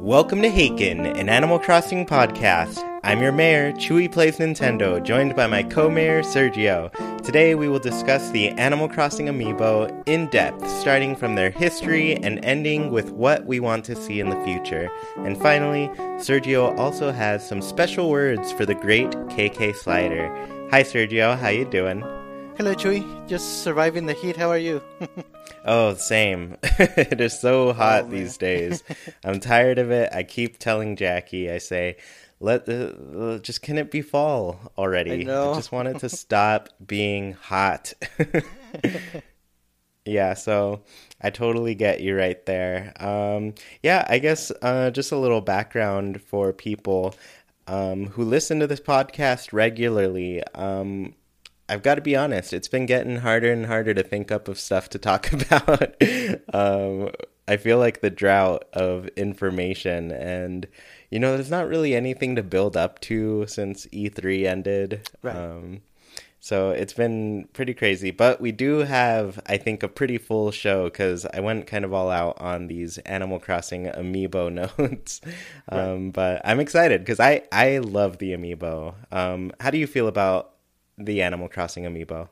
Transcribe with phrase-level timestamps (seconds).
[0.00, 2.82] Welcome to Haken, an Animal Crossing podcast.
[3.04, 6.90] I'm your mayor, Chewy Plays Nintendo, joined by my co mayor, Sergio.
[7.22, 12.42] Today we will discuss the Animal Crossing amiibo in depth, starting from their history and
[12.42, 14.90] ending with what we want to see in the future.
[15.18, 20.34] And finally, Sergio also has some special words for the great KK Slider.
[20.70, 22.00] Hi Sergio, how you doing?
[22.56, 23.04] Hello, Chewy.
[23.28, 24.38] Just surviving the heat.
[24.38, 24.82] How are you?
[25.64, 26.56] oh, same.
[26.62, 28.82] it is so hot Oh, these days.
[29.24, 30.10] I'm tired of it.
[30.12, 31.96] I keep telling Jackie, I say,
[32.40, 35.12] let uh, just can it be fall already?
[35.12, 35.54] I know.
[35.54, 37.92] just want it to stop being hot.
[40.06, 40.82] yeah, so
[41.20, 42.94] I totally get you right there.
[42.98, 47.14] Um, yeah, I guess uh, just a little background for people
[47.66, 50.42] um, who listen to this podcast regularly.
[50.54, 51.14] Um,
[51.70, 54.58] I've got to be honest, it's been getting harder and harder to think up of
[54.58, 55.94] stuff to talk about.
[56.52, 57.10] um,
[57.48, 60.66] I feel like the drought of information, and
[61.10, 65.08] you know, there's not really anything to build up to since E3 ended.
[65.22, 65.36] Right.
[65.36, 65.82] Um,
[66.42, 70.84] so it's been pretty crazy, but we do have, I think, a pretty full show
[70.84, 75.20] because I went kind of all out on these Animal Crossing amiibo notes.
[75.68, 78.94] um, But I'm excited because I I love the amiibo.
[79.12, 80.52] Um, how do you feel about
[81.00, 82.28] the Animal Crossing amiibo?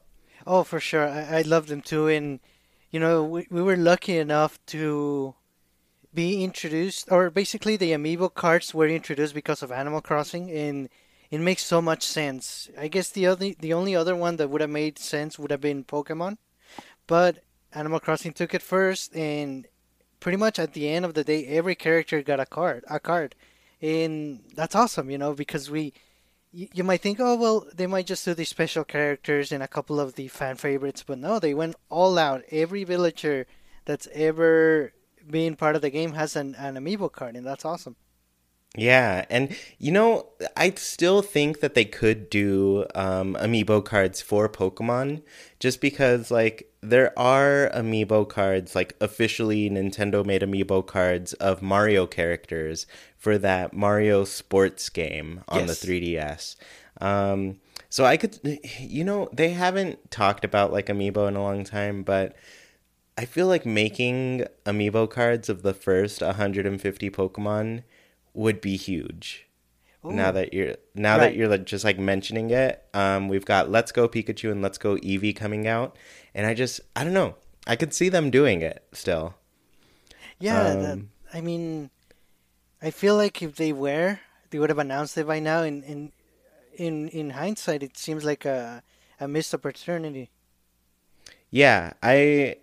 [0.49, 1.07] oh, for sure.
[1.07, 2.09] I, I love them too.
[2.09, 2.41] And,
[2.91, 5.35] you know, we, we were lucky enough to
[6.15, 10.51] be introduced, or basically the amiibo cards were introduced because of Animal Crossing.
[10.51, 10.89] And
[11.31, 12.71] it makes so much sense.
[12.79, 15.61] I guess the only, the only other one that would have made sense would have
[15.61, 16.39] been Pokemon.
[17.07, 19.15] But Animal Crossing took it first.
[19.15, 19.67] And
[20.21, 22.85] pretty much at the end of the day, every character got a card.
[22.89, 23.35] A card.
[23.81, 25.93] And that's awesome, you know, because we
[26.53, 29.69] you, you might think, oh well, they might just do the special characters and a
[29.69, 32.43] couple of the fan favorites, but no, they went all out.
[32.51, 33.47] Every villager
[33.85, 34.93] that's ever
[35.29, 37.97] been part of the game has an, an amiibo card, and that's awesome.
[38.77, 44.49] Yeah, and you know, I still think that they could do um, amiibo cards for
[44.49, 45.23] Pokemon,
[45.59, 52.07] just because like there are amiibo cards, like officially Nintendo made amiibo cards of Mario
[52.07, 52.87] characters
[53.17, 55.81] for that Mario Sports game on Yes.
[55.81, 56.57] the 3DS.
[57.01, 57.57] Um,
[57.91, 58.39] so I could,
[58.79, 62.37] you know, they haven't talked about like amiibo in a long time, but
[63.17, 67.83] I feel like making amiibo cards of the first 150 Pokemon
[68.39, 69.47] would be huge.
[70.05, 73.93] Now that you're now that you're like, just like mentioning it, um, we've got Let's
[73.93, 75.99] Go Pikachu and Let's Go Eevee coming out,
[76.35, 77.35] and I just I don't know,
[77.67, 79.35] I could see them doing it still.
[80.39, 81.91] Yeah, that, Um, I mean,
[82.81, 85.63] I feel like if they were, they would have announced it by now.
[85.63, 86.13] And in
[86.77, 88.83] in in hindsight, it seems like a
[89.21, 90.31] a missed opportunity.
[91.51, 92.57] Yeah, I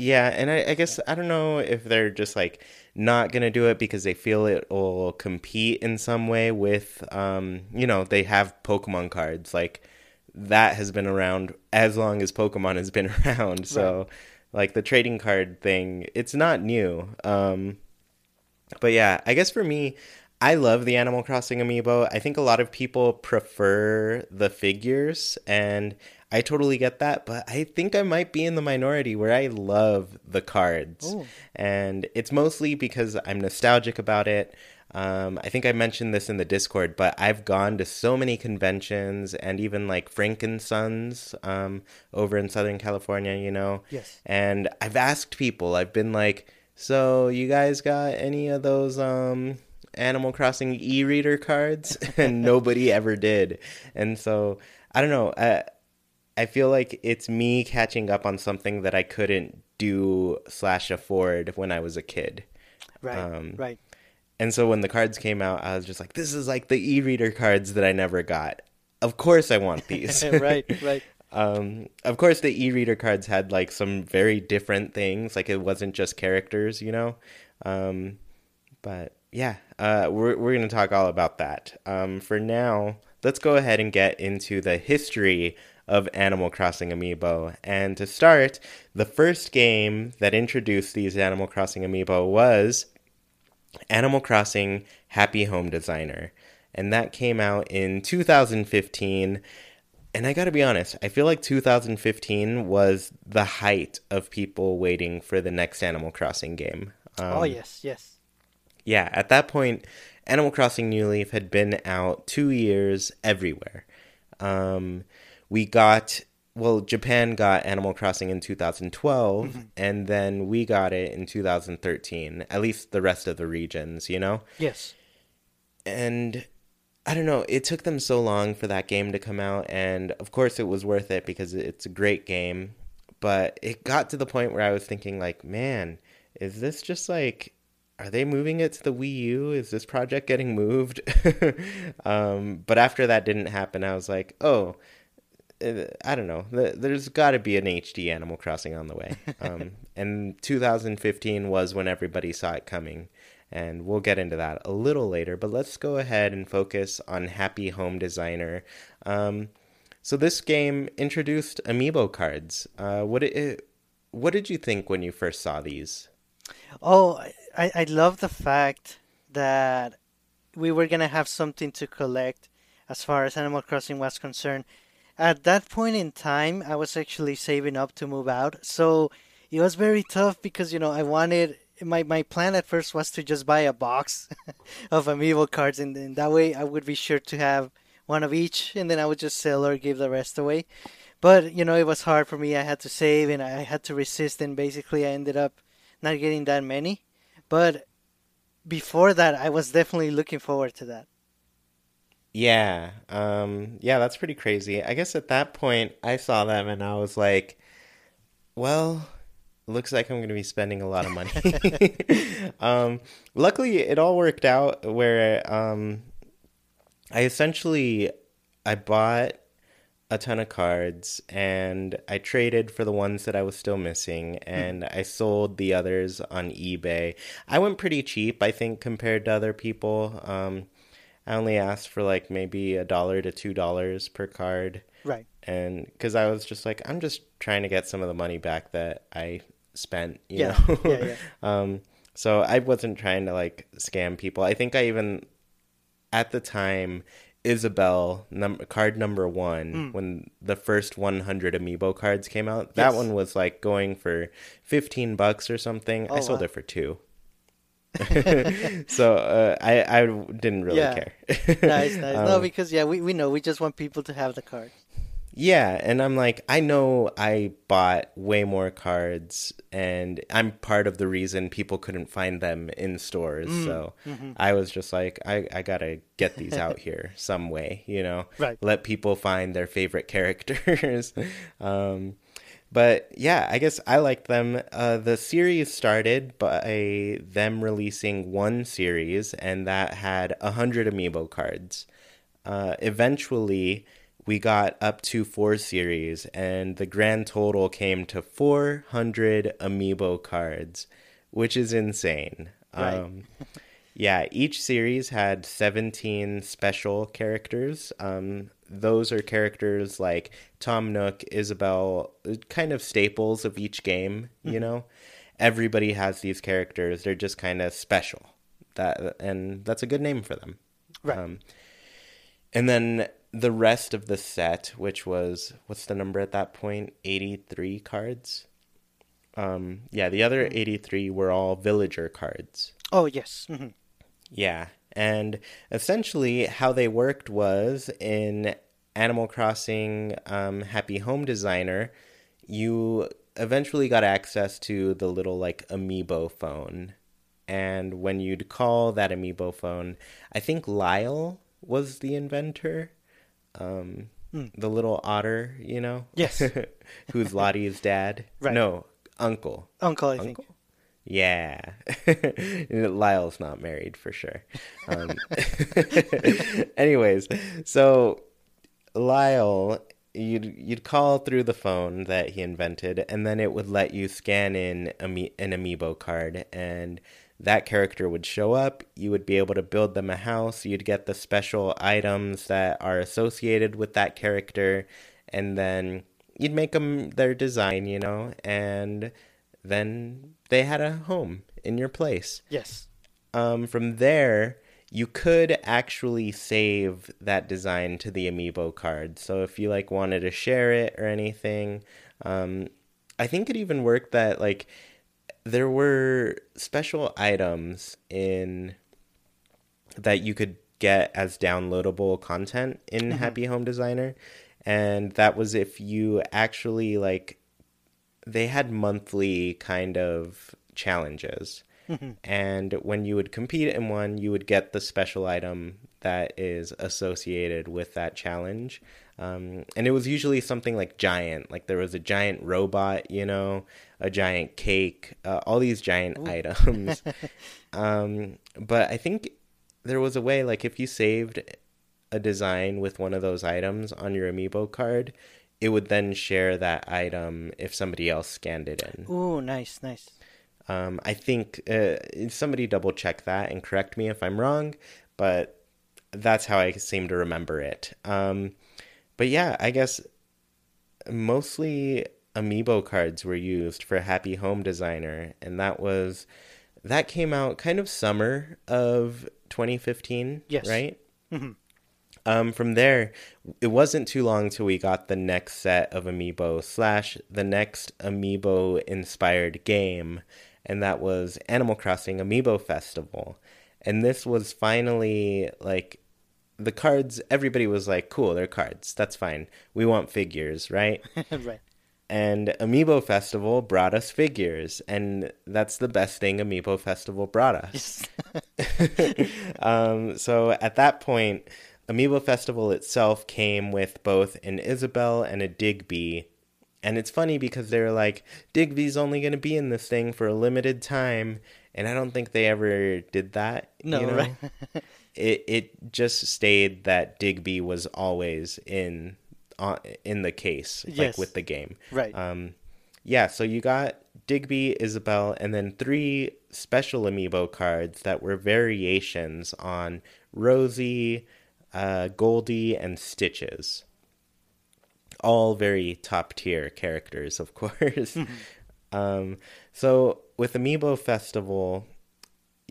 [0.00, 3.66] yeah, and I, I guess I don't know if they're just like not gonna do
[3.68, 8.24] it because they feel it will compete in some way with um you know, they
[8.24, 9.54] have Pokemon cards.
[9.54, 9.82] Like
[10.34, 13.66] that has been around as long as Pokemon has been around.
[13.66, 14.08] So
[14.52, 17.08] like the trading card thing, it's not new.
[17.24, 17.78] Um
[18.80, 19.96] but yeah, I guess for me,
[20.40, 22.08] I love the Animal Crossing amiibo.
[22.10, 25.94] I think a lot of people prefer the figures, and
[26.32, 27.26] I totally get that.
[27.26, 31.26] But I think I might be in the minority where I love the cards, Ooh.
[31.54, 34.54] and it's mostly because I'm nostalgic about it.
[34.92, 38.36] Um, I think I mentioned this in the Discord, but I've gone to so many
[38.36, 41.82] conventions and even like Frank and Sons um,
[42.12, 43.82] over in Southern California, you know.
[43.90, 44.20] Yes.
[44.26, 49.58] And I've asked people, I've been like, so you guys got any of those um
[49.94, 51.96] Animal Crossing e-reader cards?
[52.16, 53.58] and nobody ever did.
[53.94, 54.58] And so
[54.92, 55.32] I don't know.
[55.36, 55.64] I
[56.40, 61.54] I feel like it's me catching up on something that I couldn't do slash afford
[61.54, 62.44] when I was a kid.
[63.02, 63.18] Right.
[63.18, 63.78] Um, right.
[64.38, 66.94] And so when the cards came out, I was just like, this is like the
[66.94, 68.62] e-reader cards that I never got.
[69.02, 70.24] Of course I want these.
[70.32, 70.64] right.
[70.82, 71.02] Right.
[71.32, 75.36] Um, of course, the e-reader cards had like some very different things.
[75.36, 77.14] Like it wasn't just characters, you know.
[77.64, 78.18] Um,
[78.82, 81.80] but yeah, uh, we're we're gonna talk all about that.
[81.86, 85.54] Um, for now, let's go ahead and get into the history
[85.90, 87.56] of Animal Crossing Amiibo.
[87.64, 88.60] And to start,
[88.94, 92.86] the first game that introduced these Animal Crossing Amiibo was
[93.90, 96.32] Animal Crossing Happy Home Designer.
[96.72, 99.42] And that came out in 2015.
[100.14, 105.20] And I gotta be honest, I feel like 2015 was the height of people waiting
[105.20, 106.92] for the next Animal Crossing game.
[107.18, 108.16] Um, oh, yes, yes.
[108.84, 109.86] Yeah, at that point,
[110.28, 113.86] Animal Crossing New Leaf had been out two years everywhere.
[114.38, 115.04] Um,
[115.50, 116.20] we got
[116.54, 119.60] well, Japan got Animal Crossing in 2012, mm-hmm.
[119.76, 122.44] and then we got it in 2013.
[122.50, 124.42] At least the rest of the regions, you know.
[124.58, 124.94] Yes.
[125.86, 126.46] And
[127.06, 127.44] I don't know.
[127.48, 130.66] It took them so long for that game to come out, and of course, it
[130.66, 132.74] was worth it because it's a great game.
[133.20, 135.98] But it got to the point where I was thinking, like, man,
[136.40, 137.54] is this just like
[138.00, 139.52] are they moving it to the Wii U?
[139.52, 141.02] Is this project getting moved?
[142.06, 144.76] um, but after that didn't happen, I was like, oh,
[145.62, 146.46] I don't know.
[146.50, 149.16] There's got to be an HD Animal Crossing on the way.
[149.40, 153.08] Um, and 2015 was when everybody saw it coming.
[153.50, 155.36] And we'll get into that a little later.
[155.36, 158.64] But let's go ahead and focus on Happy Home Designer.
[159.04, 159.48] Um,
[160.02, 162.66] so this game introduced amiibo cards.
[162.78, 163.68] Uh, what it,
[164.10, 166.08] what did you think when you first saw these?
[166.82, 167.22] Oh,
[167.56, 168.98] I, I love the fact
[169.32, 169.98] that
[170.54, 172.48] we were gonna have something to collect
[172.88, 174.64] as far as Animal Crossing was concerned.
[175.20, 179.10] At that point in time, I was actually saving up to move out, so
[179.50, 183.10] it was very tough because you know I wanted my my plan at first was
[183.10, 184.30] to just buy a box
[184.90, 187.70] of amiibo cards, and, and that way I would be sure to have
[188.06, 190.64] one of each, and then I would just sell or give the rest away.
[191.20, 192.56] But you know it was hard for me.
[192.56, 195.60] I had to save, and I had to resist, and basically I ended up
[196.00, 197.02] not getting that many.
[197.50, 197.86] But
[198.66, 201.09] before that, I was definitely looking forward to that.
[202.32, 204.82] Yeah, um, yeah, that's pretty crazy.
[204.82, 207.58] I guess at that point, I saw them and I was like,
[208.54, 209.08] well,
[209.66, 211.32] looks like I'm going to be spending a lot of money.
[212.60, 213.00] um,
[213.34, 216.02] luckily, it all worked out where um,
[217.10, 218.10] I essentially
[218.64, 219.32] I bought
[220.10, 224.34] a ton of cards and I traded for the ones that I was still missing
[224.34, 224.38] hmm.
[224.46, 227.14] and I sold the others on eBay.
[227.48, 230.20] I went pretty cheap, I think, compared to other people.
[230.24, 230.66] Um,
[231.30, 234.82] I only asked for like maybe a dollar to two dollars per card.
[235.04, 235.26] Right.
[235.44, 238.38] And because I was just like, I'm just trying to get some of the money
[238.38, 239.42] back that I
[239.74, 240.60] spent, you yeah.
[240.66, 240.78] know?
[240.84, 241.16] yeah, yeah.
[241.60, 241.82] um,
[242.16, 244.42] so I wasn't trying to like scam people.
[244.42, 245.24] I think I even,
[246.12, 247.04] at the time,
[247.44, 249.92] Isabelle number card number one mm.
[249.92, 252.74] when the first 100 amiibo cards came out.
[252.74, 254.32] That one was like going for
[254.64, 256.08] 15 bucks or something.
[256.10, 256.46] Oh, I sold wow.
[256.46, 256.98] it for two.
[258.88, 260.94] so uh, I I didn't really yeah.
[260.94, 261.12] care.
[261.62, 262.16] nice, nice.
[262.16, 264.70] Um, no, because yeah, we we know we just want people to have the card.
[265.32, 270.98] Yeah, and I'm like, I know I bought way more cards, and I'm part of
[270.98, 273.48] the reason people couldn't find them in stores.
[273.48, 274.32] Mm, so mm-hmm.
[274.36, 278.26] I was just like, I, I gotta get these out here some way, you know?
[278.38, 278.58] Right.
[278.60, 281.14] Let people find their favorite characters.
[281.60, 282.16] um,
[282.72, 284.62] but yeah, I guess I liked them.
[284.72, 291.28] Uh, the series started by them releasing one series, and that had a hundred amiibo
[291.28, 291.86] cards.
[292.44, 293.86] Uh, eventually
[294.26, 300.86] we got up to four series, and the grand total came to 400 amiibo cards,
[301.30, 302.50] which is insane.
[302.76, 302.94] Right.
[302.94, 303.24] Um,
[303.94, 307.92] yeah, each series had 17 special characters.
[307.98, 312.12] Um, those are characters like Tom Nook, Isabelle,
[312.48, 314.60] kind of staples of each game, you mm-hmm.
[314.60, 314.84] know?
[315.40, 317.02] Everybody has these characters.
[317.02, 318.22] They're just kind of special.
[318.76, 320.58] That and that's a good name for them.
[321.02, 321.18] Right.
[321.18, 321.40] Um,
[322.52, 326.92] and then the rest of the set, which was what's the number at that point?
[327.04, 328.46] Eighty three cards.
[329.36, 330.58] Um, yeah, the other mm-hmm.
[330.58, 332.74] eighty three were all villager cards.
[332.92, 333.46] Oh yes.
[333.48, 333.68] Mm-hmm.
[334.30, 335.38] Yeah, and
[335.70, 338.54] essentially how they worked was in
[338.94, 341.92] Animal Crossing um, Happy Home Designer,
[342.46, 346.94] you eventually got access to the little like amiibo phone.
[347.46, 349.96] And when you'd call that amiibo phone,
[350.32, 352.92] I think Lyle was the inventor
[353.58, 354.50] um, mm.
[354.56, 356.06] the little otter, you know?
[356.14, 356.42] Yes.
[357.12, 358.24] Who's Lottie's dad?
[358.40, 358.54] Right.
[358.54, 358.86] No,
[359.18, 359.70] uncle.
[359.80, 360.44] Uncle, I uncle?
[360.44, 360.56] think.
[361.04, 361.60] Yeah.
[362.70, 364.44] Lyle's not married for sure.
[364.88, 365.12] Um,
[366.76, 367.26] anyways,
[367.64, 368.22] so
[368.94, 369.80] Lyle,
[370.14, 374.08] you'd you'd call through the phone that he invented, and then it would let you
[374.08, 377.00] scan in an amiibo card, and
[377.38, 378.84] that character would show up.
[378.96, 380.64] You would be able to build them a house.
[380.66, 384.86] You'd get the special items that are associated with that character.
[385.28, 386.02] and then
[386.38, 389.12] you'd make them their design, you know, and
[389.62, 392.42] then they had a home in your place.
[392.48, 392.88] Yes.
[393.34, 394.58] Um, from there,
[394.90, 399.18] you could actually save that design to the amiibo card.
[399.18, 401.84] So if you like wanted to share it or anything,
[402.24, 402.68] um,
[403.18, 404.66] I think it even worked that like
[405.44, 408.74] there were special items in
[409.96, 414.14] that you could get as downloadable content in Happy Home Designer
[414.66, 417.38] and that was if you actually like
[418.32, 421.64] they had monthly kind of challenges.
[422.22, 426.72] And when you would compete in one you would get the special item that is
[426.78, 428.80] associated with that challenge.
[429.18, 433.26] Um, and it was usually something like giant like there was a giant robot you
[433.26, 433.66] know
[433.98, 437.02] a giant cake uh, all these giant items.
[437.72, 439.30] Um, but i think
[439.84, 441.40] there was a way like if you saved
[442.12, 445.12] a design with one of those items on your amiibo card
[445.60, 450.08] it would then share that item if somebody else scanned it in Ooh, nice, nice.
[450.68, 451.96] um, I think uh,
[452.28, 454.74] somebody double check that and correct me if I'm wrong,
[455.16, 455.56] but
[456.12, 457.92] that's how I seem to remember it.
[458.04, 458.52] Um,
[459.16, 460.00] but yeah, I guess
[461.08, 466.26] mostly amiibo cards were used for Happy Home Designer, and that was
[466.84, 470.66] that came out kind of summer of 2015, Yes.
[470.68, 470.98] right?
[472.26, 473.12] Um, from there,
[473.60, 477.96] it wasn't too long till we got the next set of amiibo slash the next
[477.98, 480.20] amiibo inspired game,
[480.66, 483.38] and that was Animal Crossing Amiibo Festival.
[483.82, 486.00] And this was finally like
[486.58, 487.20] the cards.
[487.30, 488.92] Everybody was like, "Cool, they're cards.
[488.94, 489.46] That's fine.
[489.72, 491.60] We want figures, right?" right.
[492.10, 498.04] and Amiibo Festival brought us figures, and that's the best thing Amiibo Festival brought us.
[499.60, 501.48] um, so at that point,
[501.90, 506.28] Amiibo Festival itself came with both an Isabelle and a Digby.
[506.82, 510.28] And it's funny because they're like, Digby's only going to be in this thing for
[510.28, 511.40] a limited time.
[511.74, 513.70] And I don't think they ever did that.
[513.82, 514.16] No, you know?
[514.16, 514.34] right.
[515.14, 519.16] it it just stayed that Digby was always in
[519.58, 521.76] uh, in the case, like with the game.
[521.92, 522.14] Right.
[522.14, 522.54] Um,
[523.04, 529.54] yeah, so you got Digby, Isabelle, and then three special amiibo cards that were variations
[529.54, 531.26] on Rosie,
[531.72, 533.84] uh, Goldie, and Stitches.
[535.22, 538.16] All very top tier characters, of course.
[538.92, 539.38] um,
[539.72, 541.86] so with Amiibo Festival,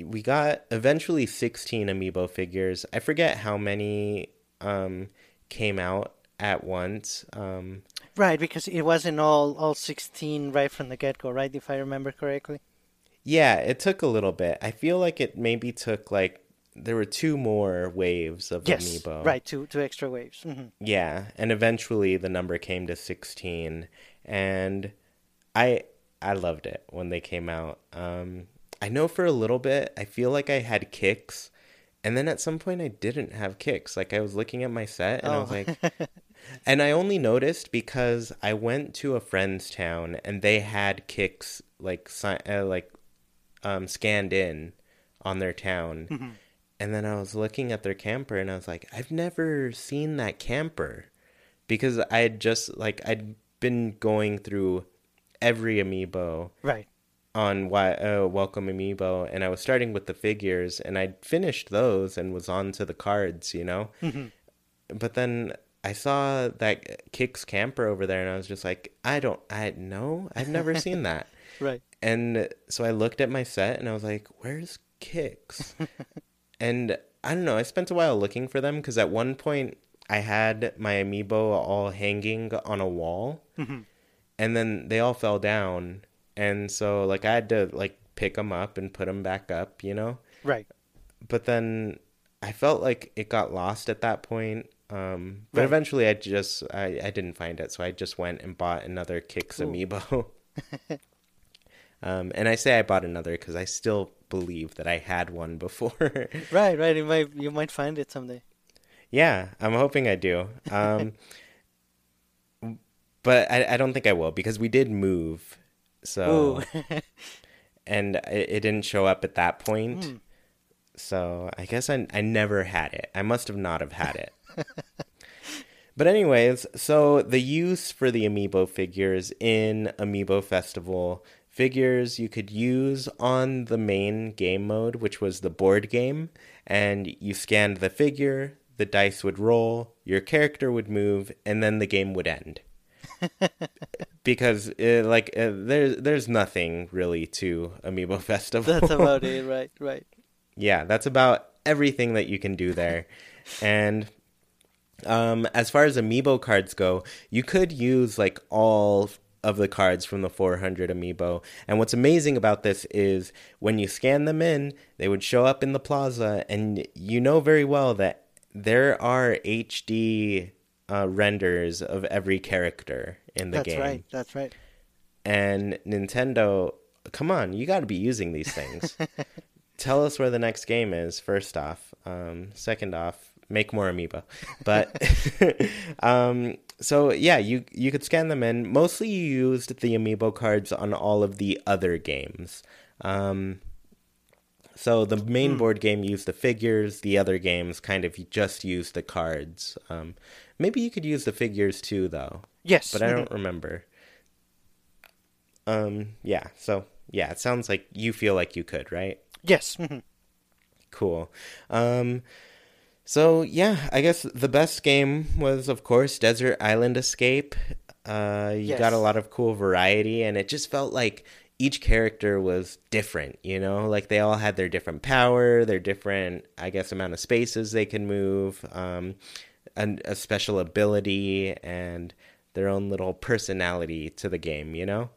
[0.04, 2.86] we got eventually 16 amiibo figures.
[2.94, 4.30] I forget how many
[4.62, 5.08] um,
[5.50, 7.26] came out at once.
[7.34, 7.84] Um,
[8.16, 11.54] Right, because it wasn't all all 16 right from the get go, right?
[11.54, 12.60] If I remember correctly.
[13.24, 14.58] Yeah, it took a little bit.
[14.62, 16.42] I feel like it maybe took like
[16.76, 18.86] there were two more waves of Yes.
[18.86, 19.26] amiibo.
[19.26, 20.44] Right, two two extra waves.
[20.44, 23.88] hmm Yeah, and eventually the number came to 16
[24.26, 24.92] and
[25.56, 25.84] I
[26.22, 27.80] I loved it when they came out.
[27.94, 28.48] Um
[28.82, 31.50] I know for a little bit I feel like I had kicks
[32.04, 33.98] and then at some point I didn't have kicks.
[33.98, 35.54] Like I was looking at my set and I was Oh.
[35.54, 36.10] like
[36.66, 41.62] and I only noticed because I went to a friend's town and they had kicks
[41.80, 42.90] like si- uh, like
[43.64, 44.74] um scanned in
[45.24, 46.38] on their town.
[46.80, 50.18] And then I was looking at their camper and I was like, I've never seen
[50.18, 51.06] that camper
[51.68, 54.86] because I had just like I'd been going through
[55.42, 56.88] every amiibo Right.
[57.36, 61.70] on why uh, welcome amiibo and I was starting with the figures and I'd finished
[61.70, 63.90] those and was on to the cards, you know.
[64.88, 69.20] But then I saw that Kicks camper over there and I was just like, I
[69.20, 71.28] don't I no, I've never seen that.
[71.60, 71.82] Right.
[72.02, 75.76] And so I looked at my set and I was like, where's Kicks?
[76.60, 79.78] and I don't know, I spent a while looking for them because at one point
[80.10, 83.44] I had my amiibo all hanging on a wall
[84.38, 86.04] and then they all fell down.
[86.38, 89.84] And so, like, I had to, like, pick them up and put them back up,
[89.84, 90.20] you know?
[90.44, 90.66] Right.
[91.28, 92.00] But then
[92.42, 94.68] I felt like it got lost at that point.
[94.90, 95.66] Um, but Right.
[95.66, 97.72] eventually I just, I, I didn't find it.
[97.74, 100.28] So I just went and bought another Kicks amiibo.
[102.02, 105.58] Um, and I say I bought another because I still believe that I had one
[105.58, 105.92] before.
[106.52, 106.96] Right, right.
[106.96, 108.42] You might you might find it someday.
[109.12, 110.48] yeah, I'm hoping I do.
[110.72, 111.14] Um,
[113.24, 115.58] but I, I don't think I will because we did move.
[116.04, 116.64] So,
[117.88, 120.22] and it, it didn't show up at that point.
[120.96, 123.10] So I guess I, I never had it.
[123.16, 124.34] I must have not have had it.
[125.98, 131.26] But anyways, so the use for the amiibo figures in Amiibo Festival
[131.60, 136.30] figures you could use on the main game mode, which was the board game,
[136.66, 141.80] and you scanned the figure, the dice would roll, your character would move, and then
[141.80, 142.62] the game would end.
[144.24, 148.80] because it, like uh, there's there's nothing really to Amiibo Festival.
[148.80, 149.70] That's about it, right?
[149.82, 150.08] Right.
[150.56, 153.06] yeah, that's about everything that you can do there.
[153.62, 154.08] and
[155.06, 159.10] um, as far as amiibo cards go, you could use like all
[159.44, 161.44] of the cards from the 400 amiibo.
[161.68, 165.64] And what's amazing about this is when you scan them in, they would show up
[165.64, 170.52] in the plaza, and you know very well that there are HD
[170.92, 173.80] uh, renders of every character in the That's game.
[173.80, 174.06] That's right.
[174.12, 174.56] That's right.
[175.26, 176.74] And Nintendo,
[177.12, 178.98] come on, you got to be using these things.
[179.78, 181.20] Tell us where the next game is.
[181.20, 184.24] First off, um, second off, make more amiibo.
[184.64, 185.02] But
[186.04, 188.72] um, so yeah, you you could scan them in.
[188.72, 192.64] Mostly, you used the amiibo cards on all of the other games.
[193.02, 193.62] Um,
[194.76, 197.02] so the main board game used the figures.
[197.02, 199.78] The other games kind of just used the cards.
[199.90, 200.16] Um,
[200.58, 202.44] maybe you could use the figures too, though.
[202.64, 202.94] Yes.
[202.94, 203.84] But I don't remember.
[205.68, 206.48] Um, yeah.
[206.58, 209.20] So yeah, it sounds like you feel like you could, right?
[209.44, 209.76] Yes.
[209.78, 210.02] mhm.
[210.92, 211.30] Cool.
[211.70, 212.24] Um,
[213.10, 217.56] so yeah, I guess the best game was, of course, Desert Island Escape.
[218.06, 221.26] Uh, you got a lot of cool variety, and it just felt like
[221.58, 223.40] each character was different.
[223.42, 227.20] You know, like they all had their different power, their different, I guess, amount of
[227.20, 229.16] spaces they can move, um,
[229.76, 232.14] and a special ability, and
[232.54, 234.76] their own little personality to the game.
[234.76, 235.10] You know.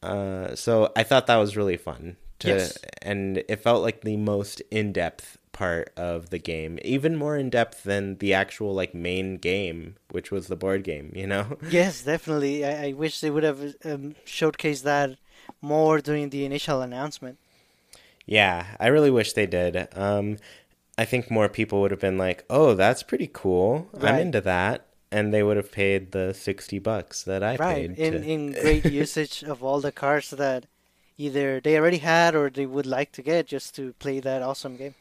[0.00, 2.18] Uh, so I thought that was really fun.
[2.38, 2.78] To, Yes.
[3.02, 7.48] And it felt like the most in depth part of the game, even more in
[7.48, 11.10] depth than the actual like main game, which was the board game.
[11.14, 11.56] You know.
[11.70, 12.64] Yes, definitely.
[12.64, 15.16] I, I wish they would have um, showcased that
[15.62, 17.38] more during the initial announcement.
[18.26, 19.88] Yeah, I really wish they did.
[19.96, 20.36] Um,
[20.96, 23.88] I think more people would have been like, "Oh, that's pretty cool.
[24.00, 27.96] I'm into that," and they would have paid the sixty bucks that I right.
[27.96, 27.98] paid.
[27.98, 28.28] In to...
[28.28, 30.66] in great usage of all the cards that
[31.16, 34.76] either they already had or they would like to get just to play that awesome
[34.76, 34.94] game.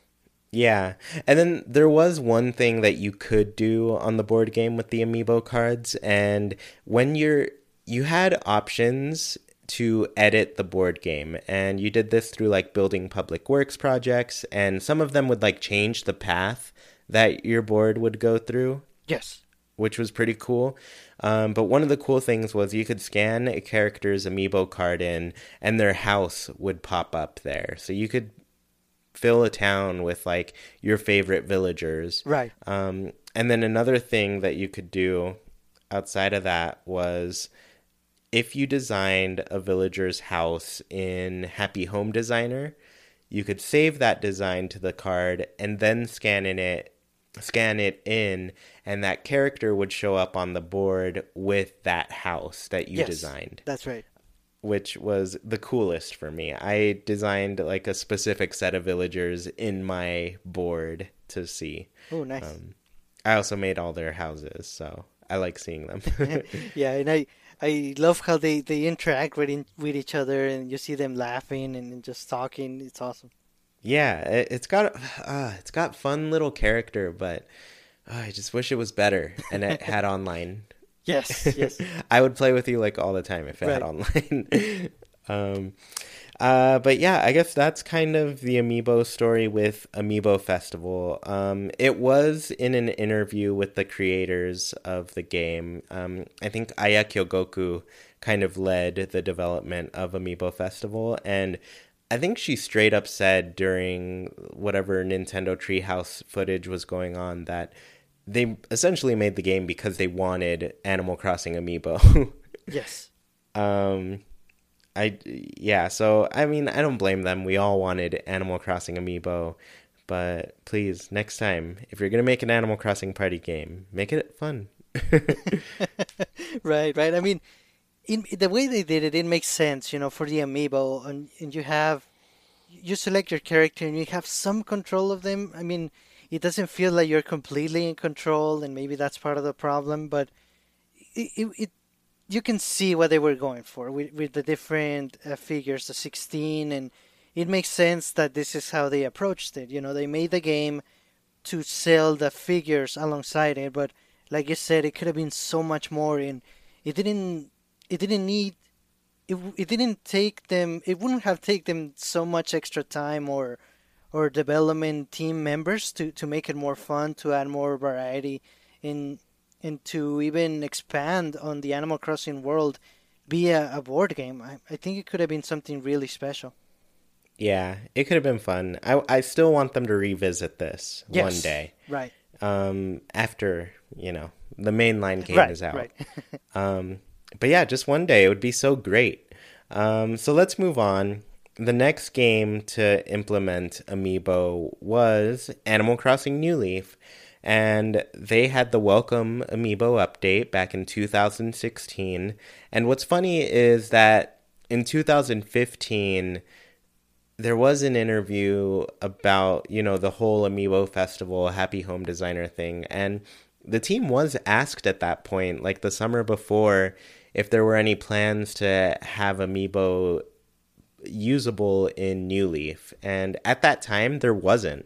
[0.54, 0.94] Yeah.
[1.26, 4.90] And then there was one thing that you could do on the board game with
[4.90, 7.48] the amiibo cards and when you're
[7.86, 13.10] you had options to edit the board game and you did this through like building
[13.10, 16.72] public works projects and some of them would like change the path
[17.10, 19.42] that your board would go through Yes.
[19.76, 20.78] which was pretty cool.
[21.22, 25.02] Um, but one of the cool things was you could scan a character's amiibo card
[25.02, 27.76] in, and their house would pop up there.
[27.78, 28.32] So you could
[29.24, 32.22] fill a town with like your favorite villagers.
[32.26, 32.52] Right.
[32.68, 35.38] Um, and then another thing that you could do
[35.90, 37.48] outside of that was
[38.34, 42.76] if you designed a villager's house in Happy Home Designer,
[43.30, 46.90] you could save that design to the card and then scan in it
[47.40, 48.52] scan it in
[48.86, 53.08] and that character would show up on the board with that house that you yes.
[53.08, 54.06] designed That's right.
[54.64, 56.54] Which was the coolest for me.
[56.54, 61.90] I designed like a specific set of villagers in my board to see.
[62.12, 62.44] Oh, nice.
[62.44, 62.74] Um,
[63.26, 66.02] I also made all their houses, so I like seeing them.
[66.76, 67.26] yeah, and I
[67.62, 71.16] I love how they they interact with in, with each other, and you see them
[71.16, 72.80] laughing and just talking.
[72.82, 73.32] It's awesome.
[73.82, 74.96] yeah, it, it's got
[75.26, 77.46] uh, it's got fun little character, but
[78.10, 80.64] uh, I just wish it was better and it had online.
[81.06, 81.80] Yes, yes.
[82.12, 84.90] I would play with you like all the time if it had online.
[85.28, 85.74] um,
[86.40, 91.20] uh, but yeah, I guess that's kind of the Amiibo story with Amiibo Festival.
[91.24, 95.84] Um, it was in an interview with the creators of the game.
[95.92, 97.84] Um, I think Aya Kyogoku
[98.22, 101.60] kind of led the development of Amiibo Festival, and
[102.10, 107.74] I think she straight up said during whatever Nintendo Treehouse footage was going on that
[108.28, 112.32] they essentially made the game because they wanted Animal Crossing Amiibo.
[112.68, 113.10] yes.
[113.56, 114.20] um,
[114.96, 117.44] I yeah, so I mean, I don't blame them.
[117.44, 119.56] We all wanted Animal Crossing Amiibo,
[120.08, 124.36] but please next time, if you're gonna make an Animal Crossing party game, make it
[124.38, 124.70] fun.
[126.64, 127.16] right, right.
[127.16, 127.42] I mean,
[128.06, 131.30] in the way they did it, it makes sense, you know, for the amiibo, and
[131.40, 132.08] and you have
[132.70, 135.52] you select your character and you have some control of them.
[135.56, 135.92] I mean,
[136.34, 140.08] it doesn't feel like you're completely in control, and maybe that's part of the problem.
[140.08, 140.30] But
[141.14, 141.72] it, it, it
[142.28, 145.94] you can see what they were going for with with the different uh, figures, the
[145.94, 146.90] 16, and
[147.36, 149.70] it makes sense that this is how they approached it.
[149.70, 150.82] You know, they made the game
[151.44, 153.92] to sell the figures alongside it, but
[154.32, 156.42] like you said, it could have been so much more, and
[156.84, 157.52] it didn't.
[157.92, 158.56] It didn't need.
[159.28, 160.82] It, it didn't take them.
[160.88, 163.60] It wouldn't have taken them so much extra time or,
[164.14, 168.42] or development team members to, to make it more fun, to add more variety,
[168.82, 169.20] in
[169.62, 172.80] and to even expand on the Animal Crossing world
[173.28, 174.42] via a board game.
[174.42, 176.54] I, I think it could have been something really special.
[177.38, 178.78] Yeah, it could have been fun.
[178.84, 181.24] I I still want them to revisit this Yes.
[181.24, 181.74] one day.
[181.90, 182.12] Right.
[182.42, 185.76] Um, after you know the mainline game Right, is out.
[185.76, 185.92] right.
[186.56, 187.00] um,
[187.40, 189.34] but yeah, just one day it would be so great.
[189.72, 191.24] Um, so let's move on.
[191.56, 196.98] The next game to implement Amiibo was Animal Crossing New Leaf,
[197.44, 202.34] and they had the Welcome Amiibo update back in 2016.
[202.72, 206.42] And what's funny is that in 2015
[207.38, 212.86] there was an interview about you know the whole amiibo festival happy home designer thing
[212.86, 213.22] and
[213.66, 216.96] the team was asked at that point like the summer before
[217.34, 220.22] if there were any plans to have amiibo
[221.06, 224.86] usable in new leaf and at that time there wasn't.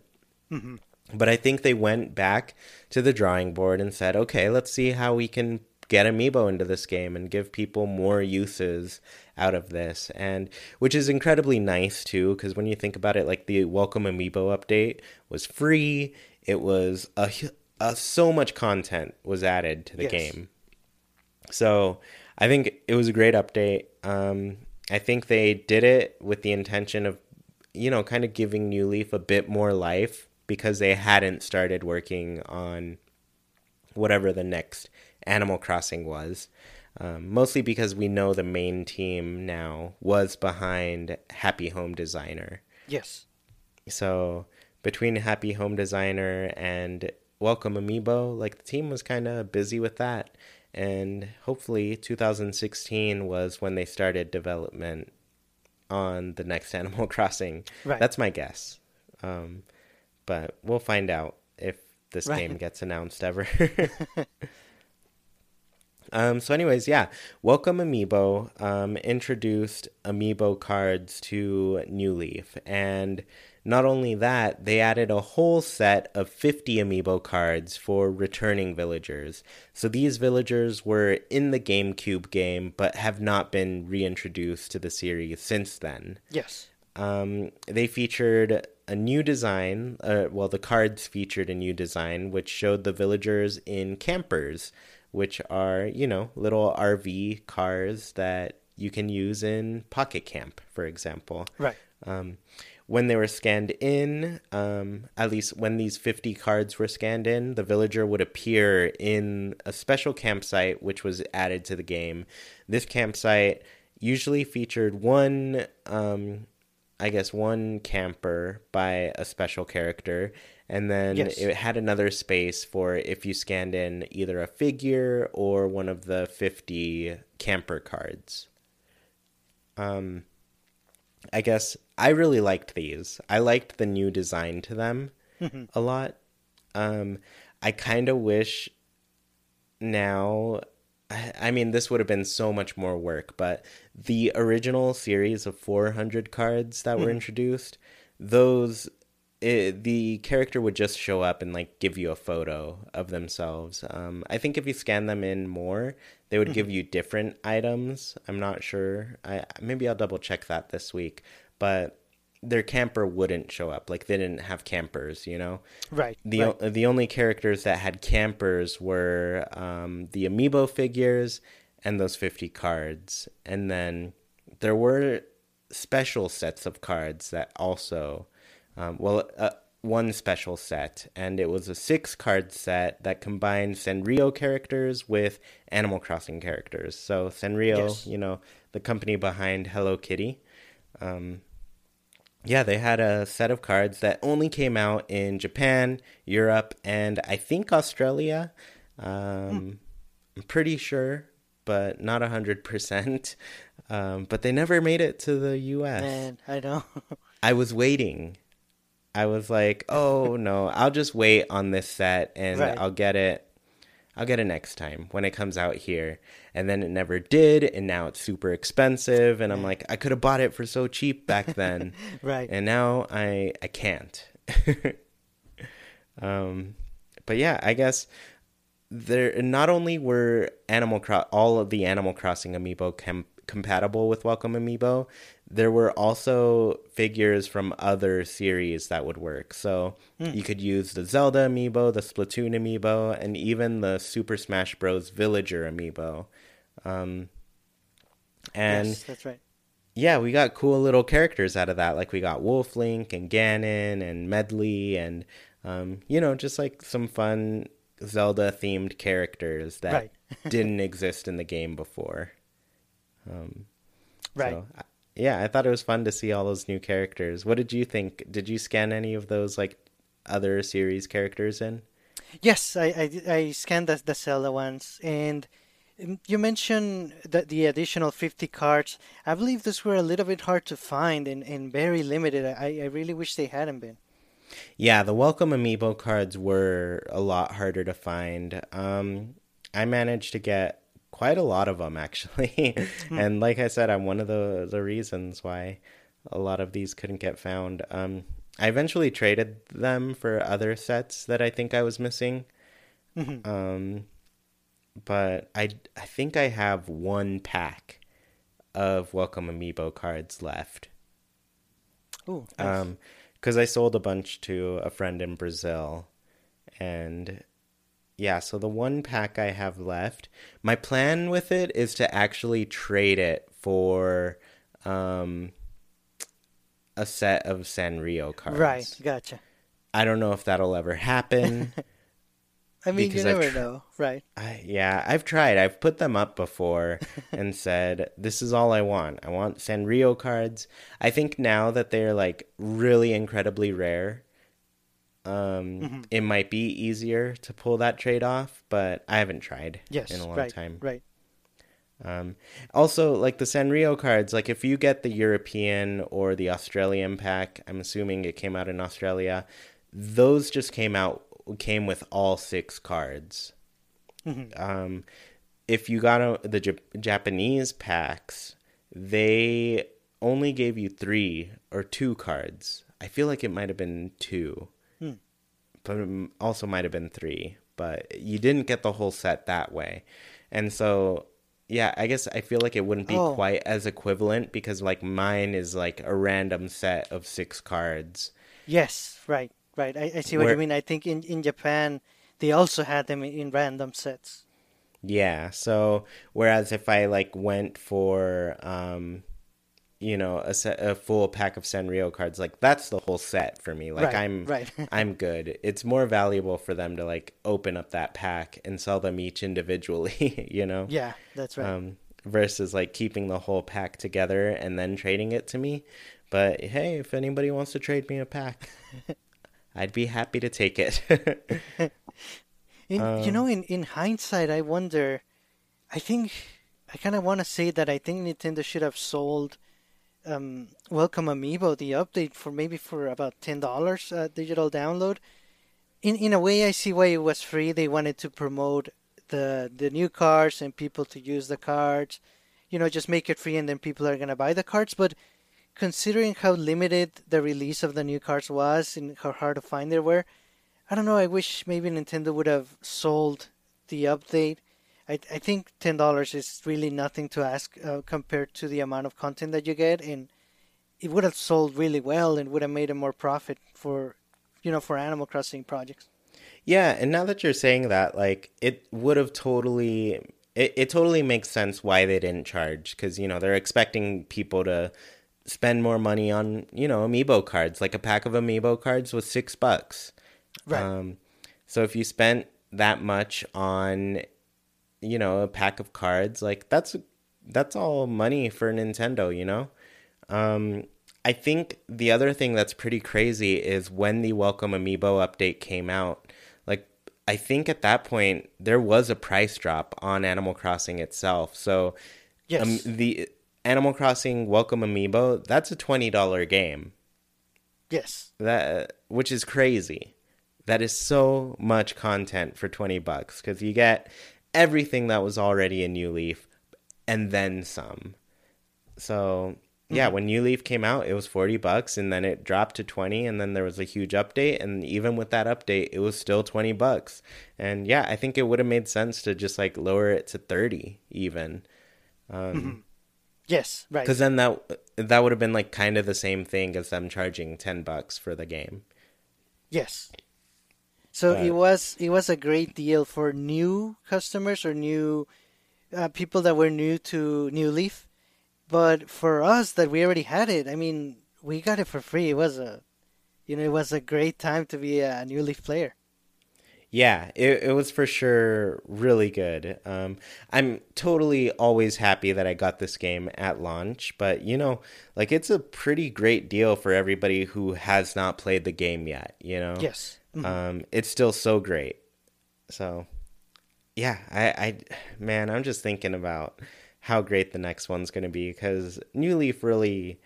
[1.13, 2.53] But i think they went back
[2.89, 6.65] to the drawing board and said okay let's see how we can get amiibo into
[6.65, 8.99] this game and give people more uses
[9.37, 10.09] out of this.
[10.15, 10.49] And
[10.79, 14.57] which is incredibly nice too because when you think about it like the welcome amiibo
[14.57, 14.99] update
[15.29, 16.13] was free.
[16.43, 17.31] It was a,
[17.79, 20.11] a so much content was added to the Yes.
[20.11, 20.49] game.
[21.51, 21.99] So
[22.37, 23.85] i think it was a great update.
[24.03, 24.57] Um,
[24.91, 27.17] i think they did it with the intention of
[27.73, 31.83] you know kind of giving new leaf a bit more life because they hadn't started
[31.83, 32.97] working on
[33.93, 34.89] whatever the next
[35.23, 36.47] Animal Crossing was.
[36.99, 42.61] Um, mostly because we know the main team now was behind Happy Home Designer.
[42.87, 43.27] Yes.
[43.87, 44.47] So
[44.81, 49.97] between Happy Home Designer and Welcome Amiibo, like the team was kind of busy with
[49.97, 50.35] that.
[50.77, 55.11] And hopefully 2016 was when they started development
[55.89, 57.63] on the next Animal Crossing.
[57.83, 57.99] Right.
[57.99, 58.79] That's my guess.
[59.23, 59.63] Um,
[60.27, 61.77] but we'll find out if
[62.11, 62.47] this Right.
[62.47, 63.47] game gets announced ever.
[66.13, 67.07] Um, so, anyways, yeah,
[67.41, 72.57] Welcome Amiibo um, introduced Amiibo cards to New Leaf.
[72.65, 73.23] And
[73.67, 79.43] not only that, they added a whole set of 50 Amiibo cards for returning villagers.
[79.73, 84.89] So, these villagers were in the GameCube game, but have not been reintroduced to the
[84.89, 86.67] series since then Yes.
[86.95, 89.97] um, they featured a new design.
[90.01, 94.71] Uh, well, the cards featured a new design, which showed the villagers in campers,
[95.11, 100.85] which are, you know, little RV cars that you can use in Pocket Camp, for
[100.85, 101.45] example.
[101.57, 101.75] Right.
[102.05, 102.37] Um,
[102.87, 107.55] when they were scanned in, um, at least when these 50 cards were scanned in,
[107.55, 112.25] the villager would appear in a special campsite which was added to the game.
[112.67, 113.61] This campsite
[113.99, 116.47] usually featured one, um,
[116.99, 120.31] I guess, one camper by a special character,
[120.69, 121.37] and then Yes.
[121.37, 126.05] it had another space for if you scanned in either a figure or one of
[126.05, 128.47] the 50 camper cards.
[129.75, 130.23] Um,
[131.33, 133.19] I guess I really liked these.
[133.29, 135.11] I liked the new design to them
[135.73, 136.15] a lot.
[136.75, 137.19] Um,
[137.61, 138.69] I kind of wish
[139.79, 140.61] now.
[141.09, 145.45] I I mean, this would have been so much more work, but the original series
[145.45, 147.77] of 400 cards that were introduced,
[148.19, 148.89] those
[149.39, 153.83] it, the character would just show up and like give you a photo of themselves.
[153.89, 155.95] Um, I think if you scan them in more,
[156.29, 158.17] they would give you different items.
[158.27, 159.17] I'm not sure.
[159.23, 161.23] I maybe I'll double check that this week,
[161.59, 161.99] but
[162.43, 163.89] their camper wouldn't show up.
[163.89, 165.59] Like they didn't have campers, you know.
[165.91, 166.17] Right.
[166.23, 166.57] The right.
[166.61, 171.41] o- the only characters that had campers were um, the amiibo figures
[171.83, 173.27] and those 50 cards.
[173.45, 174.13] And then
[174.59, 175.21] there were
[175.71, 178.27] special sets of cards that also,
[178.77, 179.49] um, well, uh,
[179.81, 185.39] one special set, and it was a six card set that combined Sanrio characters with
[185.69, 186.97] Animal Crossing characters.
[186.97, 188.07] So Sanrio, Yes.
[188.07, 188.41] you know,
[188.73, 190.41] the company behind Hello Kitty.
[190.99, 191.41] Um,
[192.49, 197.19] yeah, they had a set of cards that only came out in Japan, Europe, and
[197.27, 198.51] I think Australia.
[198.99, 199.79] Um,
[200.35, 201.25] I'm pretty sure,
[201.65, 203.35] but not 100%.
[203.89, 206.01] Um, but they never made it to the US.
[206.01, 206.83] Man, I know.
[207.41, 208.35] I was waiting.
[209.15, 212.77] I was like, oh no, I'll just wait on this set and Right.
[212.77, 213.46] I'll get it.
[214.17, 216.19] I'll get it next time when it comes out here.
[216.53, 219.39] And then it never did, and now it's super expensive.
[219.41, 221.93] And I'm like, I could have bought it for so cheap back then.
[222.23, 222.49] right.
[222.51, 224.27] and now I I can't.
[226.21, 226.75] um,
[227.25, 228.07] but yeah, I guess
[228.89, 234.23] there not only were Animal Cro- all of the Animal Crossing amiibo cam- compatible with
[234.25, 235.07] Welcome Amiibo,
[235.49, 239.53] there were also figures from other series that would work.
[239.53, 240.35] So mm.
[240.35, 245.09] you could use the Zelda amiibo, the Splatoon amiibo, and even the Super Smash Bros.
[245.09, 246.25] Villager amiibo.
[246.83, 247.29] Um,
[248.53, 249.39] and yes, that's right.
[249.95, 251.95] Yeah, we got cool little characters out of that.
[251.95, 255.25] Like we got Wolf Link and Ganon and Medli and
[255.63, 257.67] um, you know, just like some fun
[258.05, 260.11] Zelda themed characters that right.
[260.49, 262.31] didn't exist in the game before.
[263.29, 263.65] Um,
[264.35, 264.51] right.
[264.53, 264.65] So,
[265.17, 267.45] yeah, I thought it was fun to see all those new characters.
[267.45, 268.23] What did you think?
[268.29, 269.77] Did you scan any of those like
[270.25, 271.81] other series characters in?
[272.41, 275.47] Yes, I I, I scanned the, the Zelda ones, and
[276.01, 278.99] um, you mentioned that the additional 50 cards.
[279.25, 282.45] I believe those were a little bit hard to find and, and very limited.
[282.45, 283.97] I, I really wish they hadn't been.
[284.77, 288.61] Yeah, the welcome amiibo cards were a lot harder to find.
[288.71, 289.35] Um,
[289.73, 292.75] I managed to get quite a lot of them actually,
[293.09, 293.17] hmm.
[293.17, 295.79] and like I said, I'm one of the the reasons why
[296.31, 297.83] a lot of these couldn't get found.
[297.89, 298.23] Um,
[298.59, 302.45] I eventually traded them for other sets that I think I was missing.
[303.15, 303.49] Mm-hmm.
[303.49, 304.05] Um,
[305.05, 308.01] but I I think I have one pack
[308.73, 310.89] of welcome amiibo cards left.
[312.27, 312.81] Oh, nice.
[312.81, 312.97] um,
[313.35, 316.07] because I sold a bunch to a friend in Brazil,
[316.79, 317.43] and
[318.17, 320.27] yeah, so the one pack I have left,
[320.63, 324.39] my plan with it is to actually trade it for
[324.85, 325.51] um,
[326.95, 328.59] a set of Sanrio cards.
[328.59, 329.39] Right, gotcha.
[329.93, 331.73] I don't know if that'll ever happen.
[332.85, 334.23] I mean, you never tr- know, right?
[334.37, 335.57] I, yeah, I've tried.
[335.57, 336.99] I've put them up before
[337.31, 339.19] and said, "This is all I want.
[339.23, 340.67] I want Sanrio cards."
[341.01, 344.23] I think now that they're like really incredibly rare,
[345.27, 346.01] um, mm-hmm.
[346.09, 348.63] it might be easier to pull that trade off.
[348.69, 350.77] But I haven't tried yes, in a long right, time.
[350.81, 351.01] Right.
[352.03, 352.35] Um,
[352.73, 357.61] also, like the Sanrio cards, like if you get the European or the Australian pack,
[357.67, 359.45] I'm assuming it came out in Australia.
[359.91, 361.23] Those just came out
[361.59, 363.53] came with all six cards.
[364.25, 364.61] Mm-hmm.
[364.61, 365.03] Um,
[365.67, 368.55] if you got a, the J- Japanese packs,
[368.93, 369.87] they
[370.21, 372.83] only gave you three or two cards.
[372.99, 374.67] I feel like it might have been two.
[375.87, 375.97] But
[376.39, 377.57] also might have been three.
[377.77, 380.03] But you didn't get the whole set that way,
[380.51, 381.27] and so
[381.67, 383.33] yeah, I guess I feel like it wouldn't be oh.
[383.33, 388.31] quite as equivalent because like mine is like a random set of six cards.
[388.65, 389.51] Yes, right.
[389.75, 390.71] Right, I, I see what Where, you mean.
[390.71, 392.01] I think in, in Japan
[392.39, 394.43] they also had them in, in random sets.
[395.03, 395.51] Yeah.
[395.51, 399.23] So whereas if I like went for um
[399.99, 403.61] you know a set a full pack of Sanrio cards like that's the whole set
[403.63, 404.71] for me like right, I'm right.
[404.91, 408.99] I'm good it's more valuable for them to like open up that pack and sell
[408.99, 413.97] them each individually you know yeah that's right um versus like keeping the whole pack
[413.97, 415.83] together and then trading it to me
[416.29, 418.69] but hey if anybody wants to trade me a pack
[419.77, 421.03] I'd be happy to take it.
[422.89, 425.21] in, um, you know, in, in hindsight, I wonder.
[425.91, 426.31] I think
[426.91, 429.57] I kind of want to say that I think Nintendo should have sold
[430.27, 435.17] um, Welcome Amiibo, the update, for maybe for about ten dollars uh, digital download.
[436.01, 437.71] In in a way, I see why it was free.
[437.71, 438.89] They wanted to promote
[439.29, 442.19] the the new cards and people to use the cards.
[442.69, 444.93] You know, just make it free, and then people are gonna buy the cards.
[444.93, 445.13] But
[445.75, 449.91] considering how limited the release of the new cards was and how hard to find
[449.91, 450.25] they were,
[450.89, 451.17] I don't know.
[451.17, 453.49] I wish maybe Nintendo would have sold
[453.87, 454.57] the update.
[455.09, 459.05] I, I think ten dollars is really nothing to ask uh, compared to the amount
[459.05, 460.27] of content that you get, and
[460.99, 464.15] it would have sold really well and would have made a more profit for,
[464.63, 466.07] you know, for Animal Crossing projects.
[466.65, 470.19] Yeah, and now that you're saying that, like, it would have totally
[470.57, 474.63] it, it totally makes sense why they didn't charge because you know they're expecting people
[474.63, 474.91] to
[475.45, 477.79] spend more money on you know amiibo cards.
[477.79, 480.11] Like a pack of amiibo cards was six bucks.
[480.65, 480.81] Right.
[480.81, 481.17] Um,
[481.67, 484.21] so if you spent that much on
[485.01, 486.95] you know a pack of cards like that's
[487.47, 489.69] that's all money for nintendo you know
[490.29, 490.83] um,
[491.23, 495.89] i think the other thing that's pretty crazy is when the welcome amiibo update came
[495.89, 496.31] out
[496.65, 496.87] like
[497.27, 501.95] i think at that point there was a price drop on animal crossing itself so
[502.47, 502.85] yes.
[502.85, 503.29] Um, the
[503.67, 506.93] Animal Crossing Welcome Amiibo, that's a $20 game.
[507.89, 508.31] Yes.
[508.39, 510.15] That which is crazy.
[510.67, 514.09] That is so much content for 20 bucks cuz you get
[514.57, 516.47] everything that was already in New Leaf
[517.07, 518.15] and then some.
[518.97, 519.55] So,
[519.89, 520.15] yeah, mm-hmm.
[520.15, 523.25] when New Leaf came out, it was 40 bucks and then it dropped to 20
[523.25, 526.43] and then there was a huge update and even with that update, it was still
[526.43, 527.21] 20 bucks.
[527.57, 530.37] And yeah, I think it would have made sense to just like lower it to
[530.37, 531.63] 30 even.
[532.29, 532.79] Um, mm-hmm
[533.47, 534.01] Yes, right.
[534.01, 537.09] Because then that that would have been like kind of the same thing as them
[537.09, 538.83] charging ten bucks for the game.
[539.69, 540.11] Yes.
[541.17, 545.25] So But- it was it was a great deal for new customers or new
[545.91, 548.05] uh, people that were new to New Leaf,
[548.69, 552.29] but for us that we already had it, I mean, we got it for free.
[552.29, 552.81] It was a,
[553.47, 555.95] you know, it was a great time to be a New Leaf player.
[556.91, 559.79] Yeah, it, it was for sure really good.
[559.85, 560.17] Um,
[560.53, 564.81] I'm totally always happy that I got this game at launch, but you know,
[565.15, 569.33] like it's a pretty great deal for everybody who has not played the game yet.
[569.41, 570.16] You know, Yes.
[570.37, 570.45] Mhm.
[570.45, 571.97] um, it's still so great.
[572.69, 573.07] So,
[573.95, 574.77] yeah, I, I,
[575.19, 576.61] man, I'm just thinking about
[577.01, 580.19] how great the next one's going to be because New Leaf really,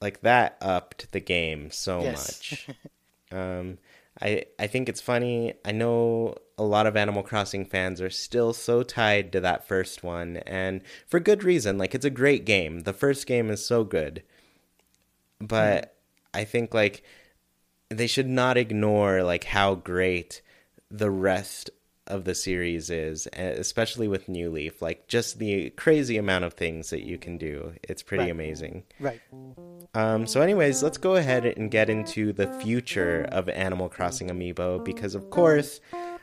[0.00, 2.26] like that, upped the game so Yes.
[2.26, 2.68] much.
[3.32, 3.78] um,
[4.22, 5.54] I, I think it's funny.
[5.64, 10.02] I know a lot of Animal Crossing fans are still so tied to that first
[10.02, 11.78] one, and for good reason.
[11.78, 12.80] Like it's a great game.
[12.80, 14.22] The first game is so good,
[15.40, 15.96] but
[16.32, 17.02] I think like
[17.98, 20.42] they should not ignore like how great
[20.90, 21.70] the rest
[22.06, 24.82] of the series is, especially with New Leaf.
[24.82, 27.72] Like just the crazy amount of things that you can do.
[27.82, 28.30] It's pretty Right.
[28.30, 28.82] amazing.
[29.00, 29.20] Right.
[29.94, 34.84] Um, so, anyways, let's go ahead and get into the future of Animal Crossing Amiibo
[34.84, 35.80] because, of course,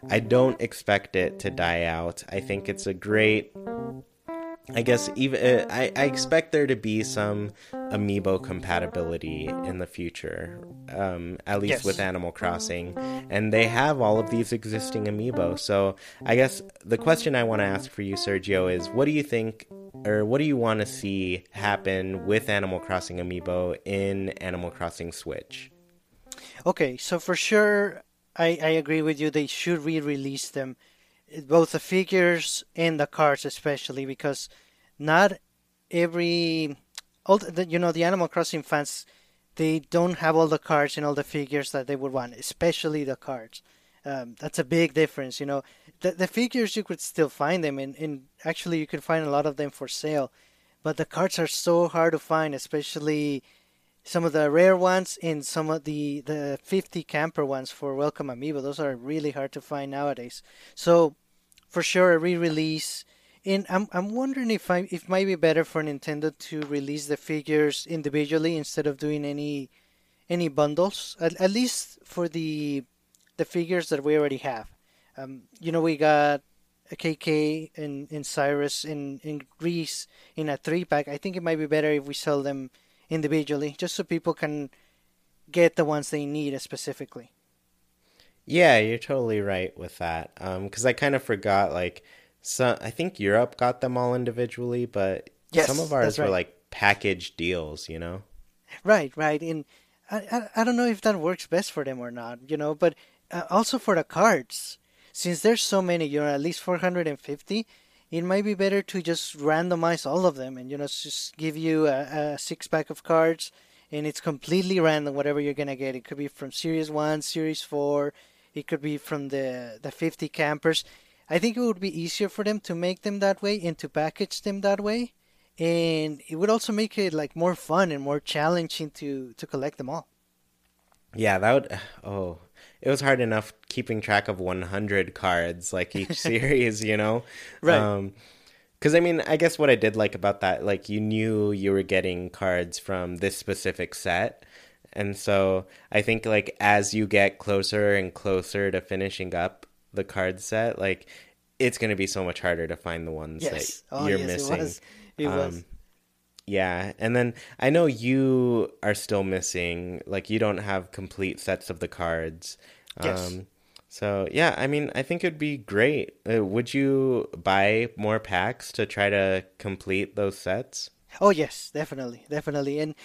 [0.10, 2.24] I don't expect it to die out.
[2.30, 3.52] I think it's a great.
[4.74, 9.88] I guess even uh, I, I expect there to be some amiibo compatibility in the
[9.88, 10.60] future,
[10.96, 11.84] um, at least Yes.
[11.84, 12.98] with Animal Crossing,
[13.30, 15.60] and they have all of these existing amiibo.
[15.60, 15.96] So
[16.26, 19.24] I guess the question I want to ask for you, Sergio, is what do you
[19.24, 19.68] think,
[20.06, 25.12] or what do you want to see happen with Animal Crossing amiibo in Animal Crossing
[25.12, 25.72] Switch?
[26.66, 28.04] Okay, so for sure,
[28.38, 29.30] I, I agree with you.
[29.30, 30.78] They should re-release them,
[31.48, 34.50] both the figures and the cards, especially because
[35.00, 35.34] not
[35.90, 36.76] every,
[37.26, 39.06] all the, you know, the Animal Crossing fans,
[39.56, 43.04] they don't have all the cards and all the figures that they would want, especially
[43.04, 43.62] the cards.
[44.04, 45.64] Um, that's a big difference, you know.
[46.02, 49.30] The, the figures you could still find them, and, and actually you could find a
[49.30, 50.32] lot of them for sale,
[50.84, 53.44] but the cards are so hard to find, especially
[54.04, 58.28] some of the rare ones and some of the the 50 camper ones for welcome
[58.28, 60.42] amiibo those are really hard to find nowadays
[60.74, 61.16] so
[61.72, 63.06] for sure a re-release
[63.46, 67.08] and i'm i'm wondering if i if it might be better for nintendo to release
[67.08, 69.70] the figures individually instead of doing any
[70.30, 72.84] any bundles at, at least for the
[73.38, 74.68] the figures that we already have
[75.18, 76.42] um you know we got
[76.96, 81.08] KK and, and Cyrus in, in Reese in a three pack.
[81.08, 82.70] I think it might be better if we sell them
[83.10, 84.70] individually, just so people can
[85.52, 87.32] get the ones they need specifically.
[88.46, 90.32] Yeah, you're totally right with that.
[90.40, 92.04] Um, because I kind of forgot like
[92.42, 92.78] some.
[92.82, 97.36] I think Europe got them all individually, but Yes, some of ours were like package
[97.36, 97.88] deals.
[97.88, 98.24] You know.
[98.84, 99.42] Right, right.
[99.42, 99.66] And
[100.10, 102.76] I, I, I don't know if that works best for them or not, you know,
[102.76, 102.96] but
[103.32, 104.78] uh, also for the cards,
[105.14, 107.66] since there's so many, you know, at least 450,
[108.12, 111.56] it might be better to just randomize all of them and, you know, just give
[111.56, 112.02] you a,
[112.34, 113.52] a six pack of cards
[113.92, 115.96] and it's completely random, whatever you're going to get.
[115.96, 118.14] It could be from Series 1, Series 4,
[118.54, 120.84] it could be from the, the 50 campers.
[121.30, 123.88] I think it would be easier for them to make them that way and to
[123.90, 125.14] package them that way
[125.62, 129.78] and it would also make it like more fun and more challenging to to collect
[129.78, 130.08] them all
[131.16, 131.80] Yeah, that would.
[132.04, 132.40] Oh,
[132.82, 137.24] it was hard enough keeping track of 100 cards like each series, you know?
[137.62, 137.78] Right.
[137.80, 138.14] Um,
[138.80, 141.72] because I mean, I guess what I did like about that, like you knew you
[141.72, 144.44] were getting cards from this specific set.
[144.94, 150.04] And so I think like as you get closer and closer to finishing up the
[150.04, 151.08] card set, like
[151.60, 154.18] it's going to be so much harder to find the ones yes that oh you're
[154.18, 154.56] yes missing.
[154.56, 154.82] it was
[155.18, 155.66] it was Um,
[156.48, 161.70] yeah, and then I know you are still missing, like you don't have complete sets
[161.70, 162.58] of the cards.
[163.00, 163.40] Yes.
[163.40, 163.48] Um,
[163.90, 166.16] so yeah, I mean, I think it'd be great.
[166.30, 170.90] Uh, would you buy more packs to try to complete those sets?
[171.20, 172.96] oh yes definitely definitely and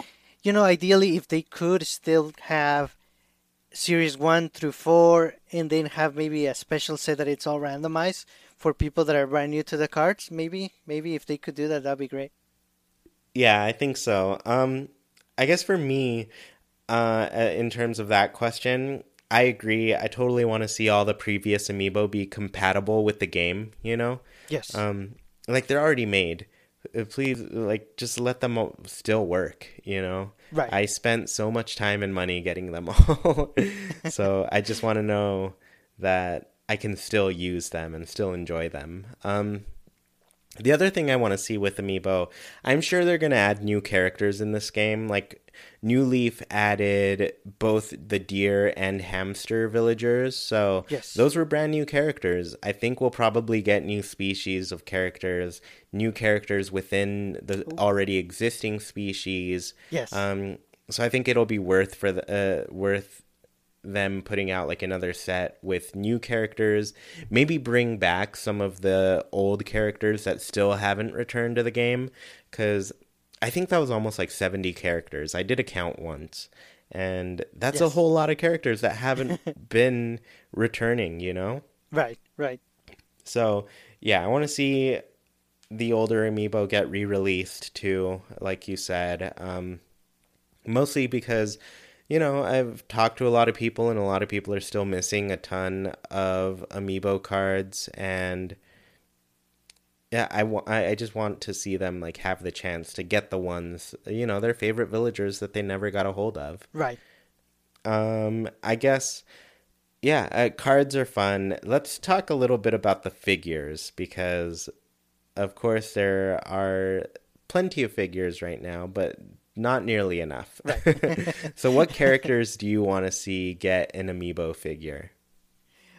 [0.46, 2.96] you know ideally if they could still have
[3.72, 8.24] series 1 through 4 and then have maybe a special set that it's all randomized
[8.56, 11.68] for people that are brand new to the cards maybe maybe if they could do
[11.68, 12.32] that that'd be great
[13.36, 14.40] Yeah, I think so.
[14.46, 14.88] Um,
[15.36, 16.30] I guess for me,
[16.88, 19.94] uh, uh, in terms of that question, I agree.
[19.94, 23.72] I totally want to see all the previous amiibo be compatible with the game.
[23.82, 25.16] You know, yes um,
[25.46, 26.46] like they're already made.
[26.94, 29.66] Uh, Please, like, just let them all still work.
[29.84, 30.72] You know, Right.
[30.72, 33.54] I spent so much time and money getting them all,
[34.10, 35.54] so I just want to know
[35.98, 39.06] that I can still use them and still enjoy them.
[39.24, 39.64] Um,
[40.58, 42.30] The other thing I want to see with Amiibo,
[42.64, 45.06] I'm sure they're going to add new characters in this game.
[45.08, 45.45] Like
[45.82, 51.14] New Leaf added both the deer and hamster villagers, so Yes.
[51.14, 52.56] those were brand new characters.
[52.62, 55.60] I think we'll probably get new species of characters,
[55.92, 59.74] new characters within the already existing species.
[59.90, 60.12] Yes.
[60.12, 60.58] Um,
[60.90, 62.24] so I think it'll be worth for the
[62.68, 63.22] uh, worth
[63.82, 66.92] them putting out like another set with new characters,
[67.30, 72.10] maybe bring back some of the old characters that still haven't returned to the game
[72.50, 72.92] cuz
[73.42, 75.34] I think that was almost like 70 characters.
[75.34, 76.48] I did a count once
[76.90, 80.20] and that's a whole lot of characters that haven't been
[80.52, 81.62] returning, you know?
[81.90, 82.60] Right, right.
[83.24, 83.66] So,
[84.00, 85.00] yeah, I want to see
[85.70, 89.34] the older amiibo get re-released too, like you said.
[89.36, 89.80] Um,
[90.64, 91.58] mostly because,
[92.08, 94.60] you know, I've talked to a lot of people, and a lot of people are
[94.60, 98.54] still missing a ton of amiibo cards, and
[100.12, 103.30] yeah, I, I I just want to see them like have the chance to get
[103.30, 106.66] the ones, you know, their favorite villagers that they never got a hold of.
[106.72, 106.98] Right.
[107.84, 109.24] Um, I guess,
[110.02, 111.58] yeah, uh, cards are fun.
[111.62, 114.68] Let's talk a little bit about the figures because,
[115.36, 117.06] of course, there are
[117.48, 119.16] plenty of figures right now, but
[119.56, 120.60] not nearly enough.
[121.56, 125.10] so, what characters do you want to see get an amiibo figure?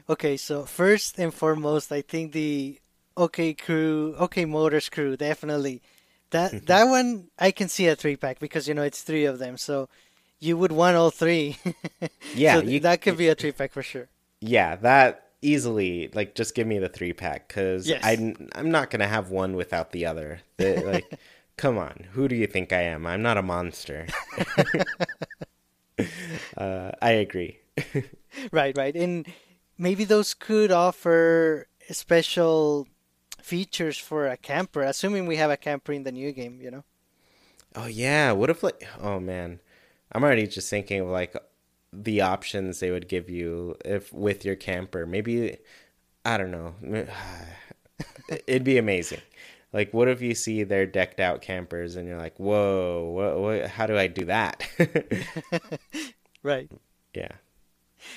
[0.10, 2.80] Okay, so first and foremost, I think the
[3.18, 5.82] OK Crew, OK Motors crew, definitely.
[6.30, 9.40] That that one I can see a three pack because you know it's three of
[9.40, 9.90] them, so
[10.40, 11.58] you would want all three.
[12.36, 14.08] Yeah, so you- that could be a three pack for sure.
[14.40, 16.10] Yeah, that easily.
[16.14, 18.02] Like, just give me the three pack because Yes.
[18.06, 20.42] I'm I'm not gonna have one without the other.
[20.58, 21.20] The- like,
[21.58, 23.08] come on, who do you think I am?
[23.08, 24.06] I'm not a monster.
[26.58, 27.60] uh, I agree.
[28.52, 29.26] Right, right, and
[29.78, 32.88] maybe those could offer special
[33.48, 36.60] features for a camper, assuming we have a camper in the new game.
[36.62, 36.84] You know.
[37.76, 39.60] Oh yeah, what if like oh man.
[40.12, 41.36] I'm already just thinking of like
[41.92, 45.06] the options they would give you if with your camper.
[45.06, 45.58] Maybe
[46.24, 46.76] I don't know.
[48.48, 49.22] It'd be amazing.
[49.74, 53.70] Like what if you see their decked out campers and you're like, "Whoa, what, what
[53.70, 54.64] how do I do that?"
[56.44, 56.72] Right.
[57.14, 57.34] yeah.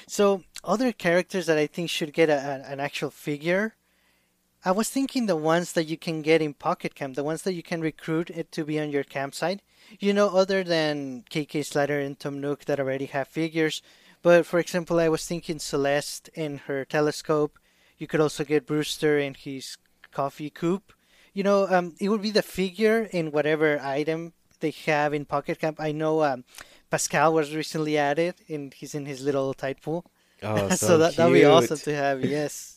[0.06, 3.74] So other characters that I think should get a, an actual figure.
[4.64, 7.54] I was thinking the ones that you can get in Pocket Camp, the ones that
[7.54, 9.62] you can recruit it to be on your campsite.
[9.98, 13.80] You know, other than KK Slider and Tom Nook that already have figures.
[14.22, 17.58] But for example, I was thinking Celeste and her telescope.
[17.96, 19.78] You could also get Brewster and his
[20.12, 20.92] coffee coop.
[21.32, 25.58] You know, um, it would be the figure in whatever item they have in Pocket
[25.58, 25.80] Camp.
[25.80, 26.44] I know um,
[26.90, 30.04] Pascal was recently added, and he's in his little tide pool.
[30.42, 32.24] Oh, so, so that that'd be awesome to have.
[32.24, 32.69] Yes.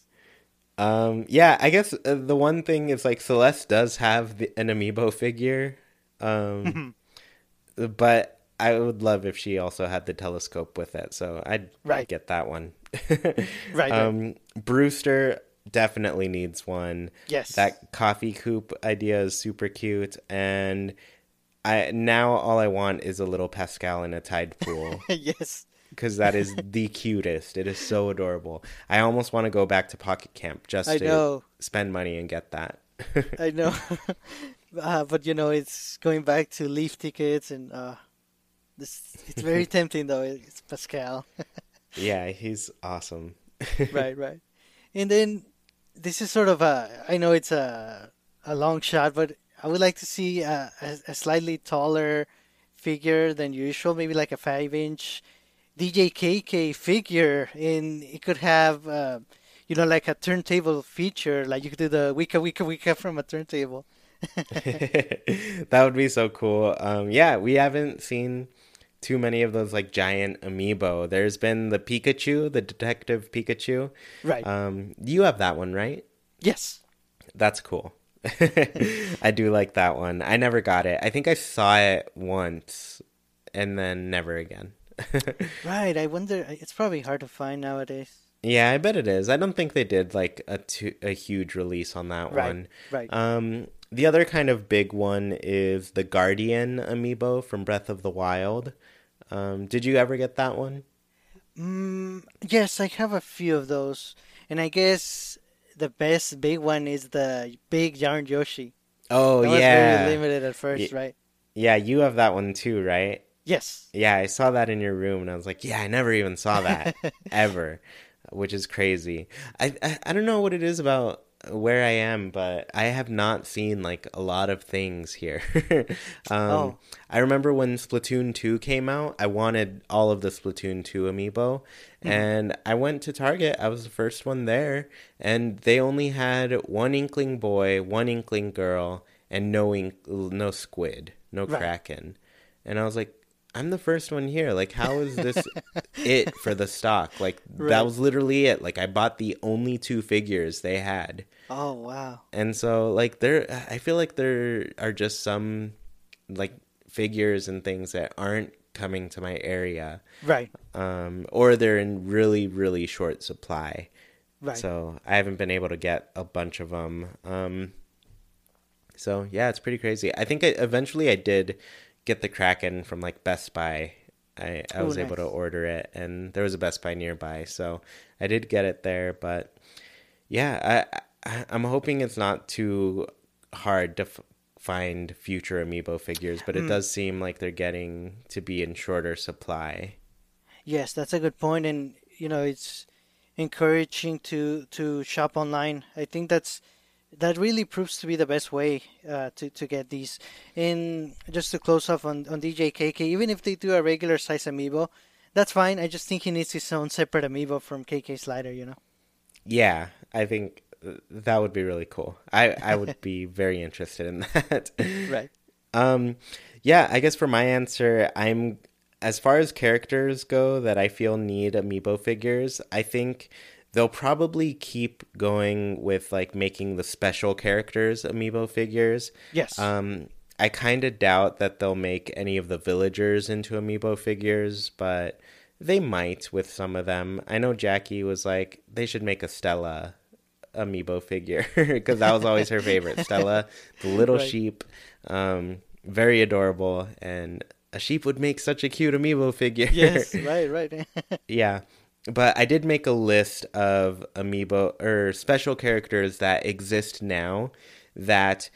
[0.77, 4.67] Um, yeah, I guess uh, the one thing is like Celeste does have the, an
[4.67, 5.77] amiibo figure,
[6.19, 6.95] um,
[7.75, 11.13] but I would love if she also had the telescope with it.
[11.13, 12.07] So I'd, Right.
[12.07, 12.73] get that one.
[13.73, 13.91] right.
[13.91, 17.09] Um, Brewster definitely needs one.
[17.27, 17.53] Yes.
[17.53, 20.93] That coffee coop idea is super cute, and
[21.65, 25.65] I now all I want is a little Pascal in a tide pool yes.
[25.95, 27.57] Because that is the cutest.
[27.57, 28.63] It is so adorable.
[28.89, 31.43] I almost want to go back to Pocket Camp just I to know.
[31.59, 32.79] spend money and get that.
[33.39, 33.73] I know.
[34.81, 37.95] uh, but you know, it's going back to leaf tickets, and uh,
[38.77, 40.21] this it's very tempting though.
[40.23, 41.25] It's Pascal.
[41.95, 43.35] yeah, he's awesome.
[43.91, 44.39] right, right.
[44.93, 45.45] And then
[45.95, 47.05] this is sort of a.
[47.07, 48.11] I know it's a
[48.45, 52.27] a long shot, but I would like to see a, a, a slightly taller
[52.75, 55.23] figure than usual, maybe like a five inch
[55.77, 58.87] DJ KK figure, and it could have.
[58.87, 59.19] Uh,
[59.65, 63.17] you know, like a turntable feature, like you could do the wika wika wika from
[63.17, 63.85] a turntable.
[64.35, 66.75] that would be so cool.
[66.79, 68.49] Um, yeah, we haven't seen
[69.01, 71.09] too many of those like giant amiibo.
[71.09, 73.91] There's been the Pikachu, the Detective Pikachu.
[74.23, 74.45] Right.
[74.45, 76.05] Um, you have that one, right?
[76.39, 76.81] yes.
[77.35, 77.93] That's cool.
[79.21, 80.21] I do like that one.
[80.21, 80.99] I never got it.
[81.01, 83.01] I think I saw it once
[83.53, 84.73] and then never again.
[85.63, 85.97] Right.
[85.97, 86.45] I wonder.
[86.49, 88.11] It's probably hard to find nowadays.
[88.41, 89.29] yeah, I bet it is.
[89.29, 92.67] I don't think they did like a tu- a huge release on that Right, one.
[92.91, 93.09] right.
[93.13, 98.09] Um, the other kind of big one is the Guardian amiibo from Breath of the
[98.09, 98.73] Wild.
[99.31, 100.83] Um, did you ever get that one?
[101.57, 104.15] Mm, yes, I have a few of those,
[104.49, 105.37] and I guess
[105.77, 108.73] the best big one is the big Yarn Yoshi.
[109.11, 111.15] Oh That was yeah, very limited at first, Ye- right?
[111.53, 111.75] yeah.
[111.75, 113.21] You have that one too, right?
[113.45, 113.89] Yes.
[113.93, 116.37] Yeah, I saw that in your room, and I was like, yeah, I never even
[116.37, 116.95] saw that
[117.31, 117.81] ever,
[118.31, 119.27] which is crazy.
[119.59, 123.09] I, I I don't know what it is about where I am, but I have
[123.09, 125.41] not seen like a lot of things here.
[126.31, 126.77] um, Oh.
[127.09, 131.61] I remember when Splatoon 2 came out, I wanted all of the Splatoon 2 amiibo,
[132.01, 133.57] and I went to Target.
[133.59, 134.87] I was the first one there,
[135.19, 141.11] and they only had one Inkling boy, one Inkling girl, and no ink- no squid,
[141.31, 141.59] no Right.
[141.59, 142.15] Kraken.
[142.65, 143.13] And I was like,
[143.55, 144.51] I'm the first one here.
[144.53, 145.37] Like, how is this
[145.97, 147.19] it for the stock?
[147.19, 147.69] Like, Right.
[147.69, 148.61] that was literally it.
[148.61, 151.25] Like, I bought the only two figures they had.
[151.49, 152.21] Oh wow.
[152.31, 155.73] And so, like, there, I feel like there are just some,
[156.29, 156.53] like,
[156.89, 160.01] figures and things that aren't coming to my area.
[160.23, 160.49] Right.
[160.73, 163.89] Um, or they're in really, really short supply.
[164.41, 164.57] Right.
[164.57, 167.09] So I haven't been able to get a bunch of them.
[167.23, 167.73] Um,
[168.95, 170.15] so yeah, it's pretty crazy.
[170.15, 171.57] I think I, eventually I did
[172.05, 173.93] get the Kraken from like Best Buy.
[174.37, 177.43] I, I Oh, was able to order it, and there was a Best Buy nearby,
[177.45, 177.81] so
[178.19, 179.13] I did get it there.
[179.13, 179.55] But
[180.27, 180.99] yeah, I,
[181.29, 183.07] I I'm hoping it's not too
[183.53, 184.19] hard to f-
[184.59, 186.67] find future amiibo figures, but it hmm.
[186.67, 189.95] does seem like they're getting to be in shorter supply.
[190.65, 192.85] Yes, that's a good point, and you know it's
[193.37, 195.85] encouraging to to shop online.
[195.95, 196.61] I think that's
[197.19, 200.19] that really proves to be the best way uh, to to get these.
[200.55, 204.17] And just to close off on on DJ KK, even if they do a regular
[204.17, 204.89] size amiibo,
[205.33, 205.79] that's fine.
[205.79, 208.51] I just think he needs his own separate amiibo from KK Slider.
[208.51, 208.77] You know.
[209.45, 210.63] Yeah, I think
[211.09, 212.17] that would be really cool.
[212.31, 214.71] I I would be very interested in that.
[215.09, 215.29] Right.
[215.73, 216.17] Um
[216.61, 218.59] yeah, I guess for my answer, I'm
[219.01, 223.29] as far as characters go that I feel need amiibo figures, I think
[223.73, 229.11] they'll probably keep going with like making the special characters amiibo figures.
[229.31, 229.59] Yes.
[229.59, 230.07] Um
[230.39, 235.19] I kind of doubt that they'll make any of the villagers into amiibo figures, but
[235.61, 237.21] they might with some of them.
[237.27, 239.93] I know Jackie was like they should make a Stella
[240.55, 242.99] amiibo figure because that was always her favorite.
[242.99, 243.47] Stella,
[243.81, 244.27] the little Right.
[244.27, 244.63] sheep,
[245.07, 249.69] um, very adorable, and a sheep would make such a cute amiibo figure.
[249.71, 250.13] yes.
[250.25, 250.49] Right.
[250.49, 250.87] Right.
[251.27, 251.61] yeah.
[252.11, 257.51] But I did make a list of amiibo or special characters that exist now
[257.95, 258.49] that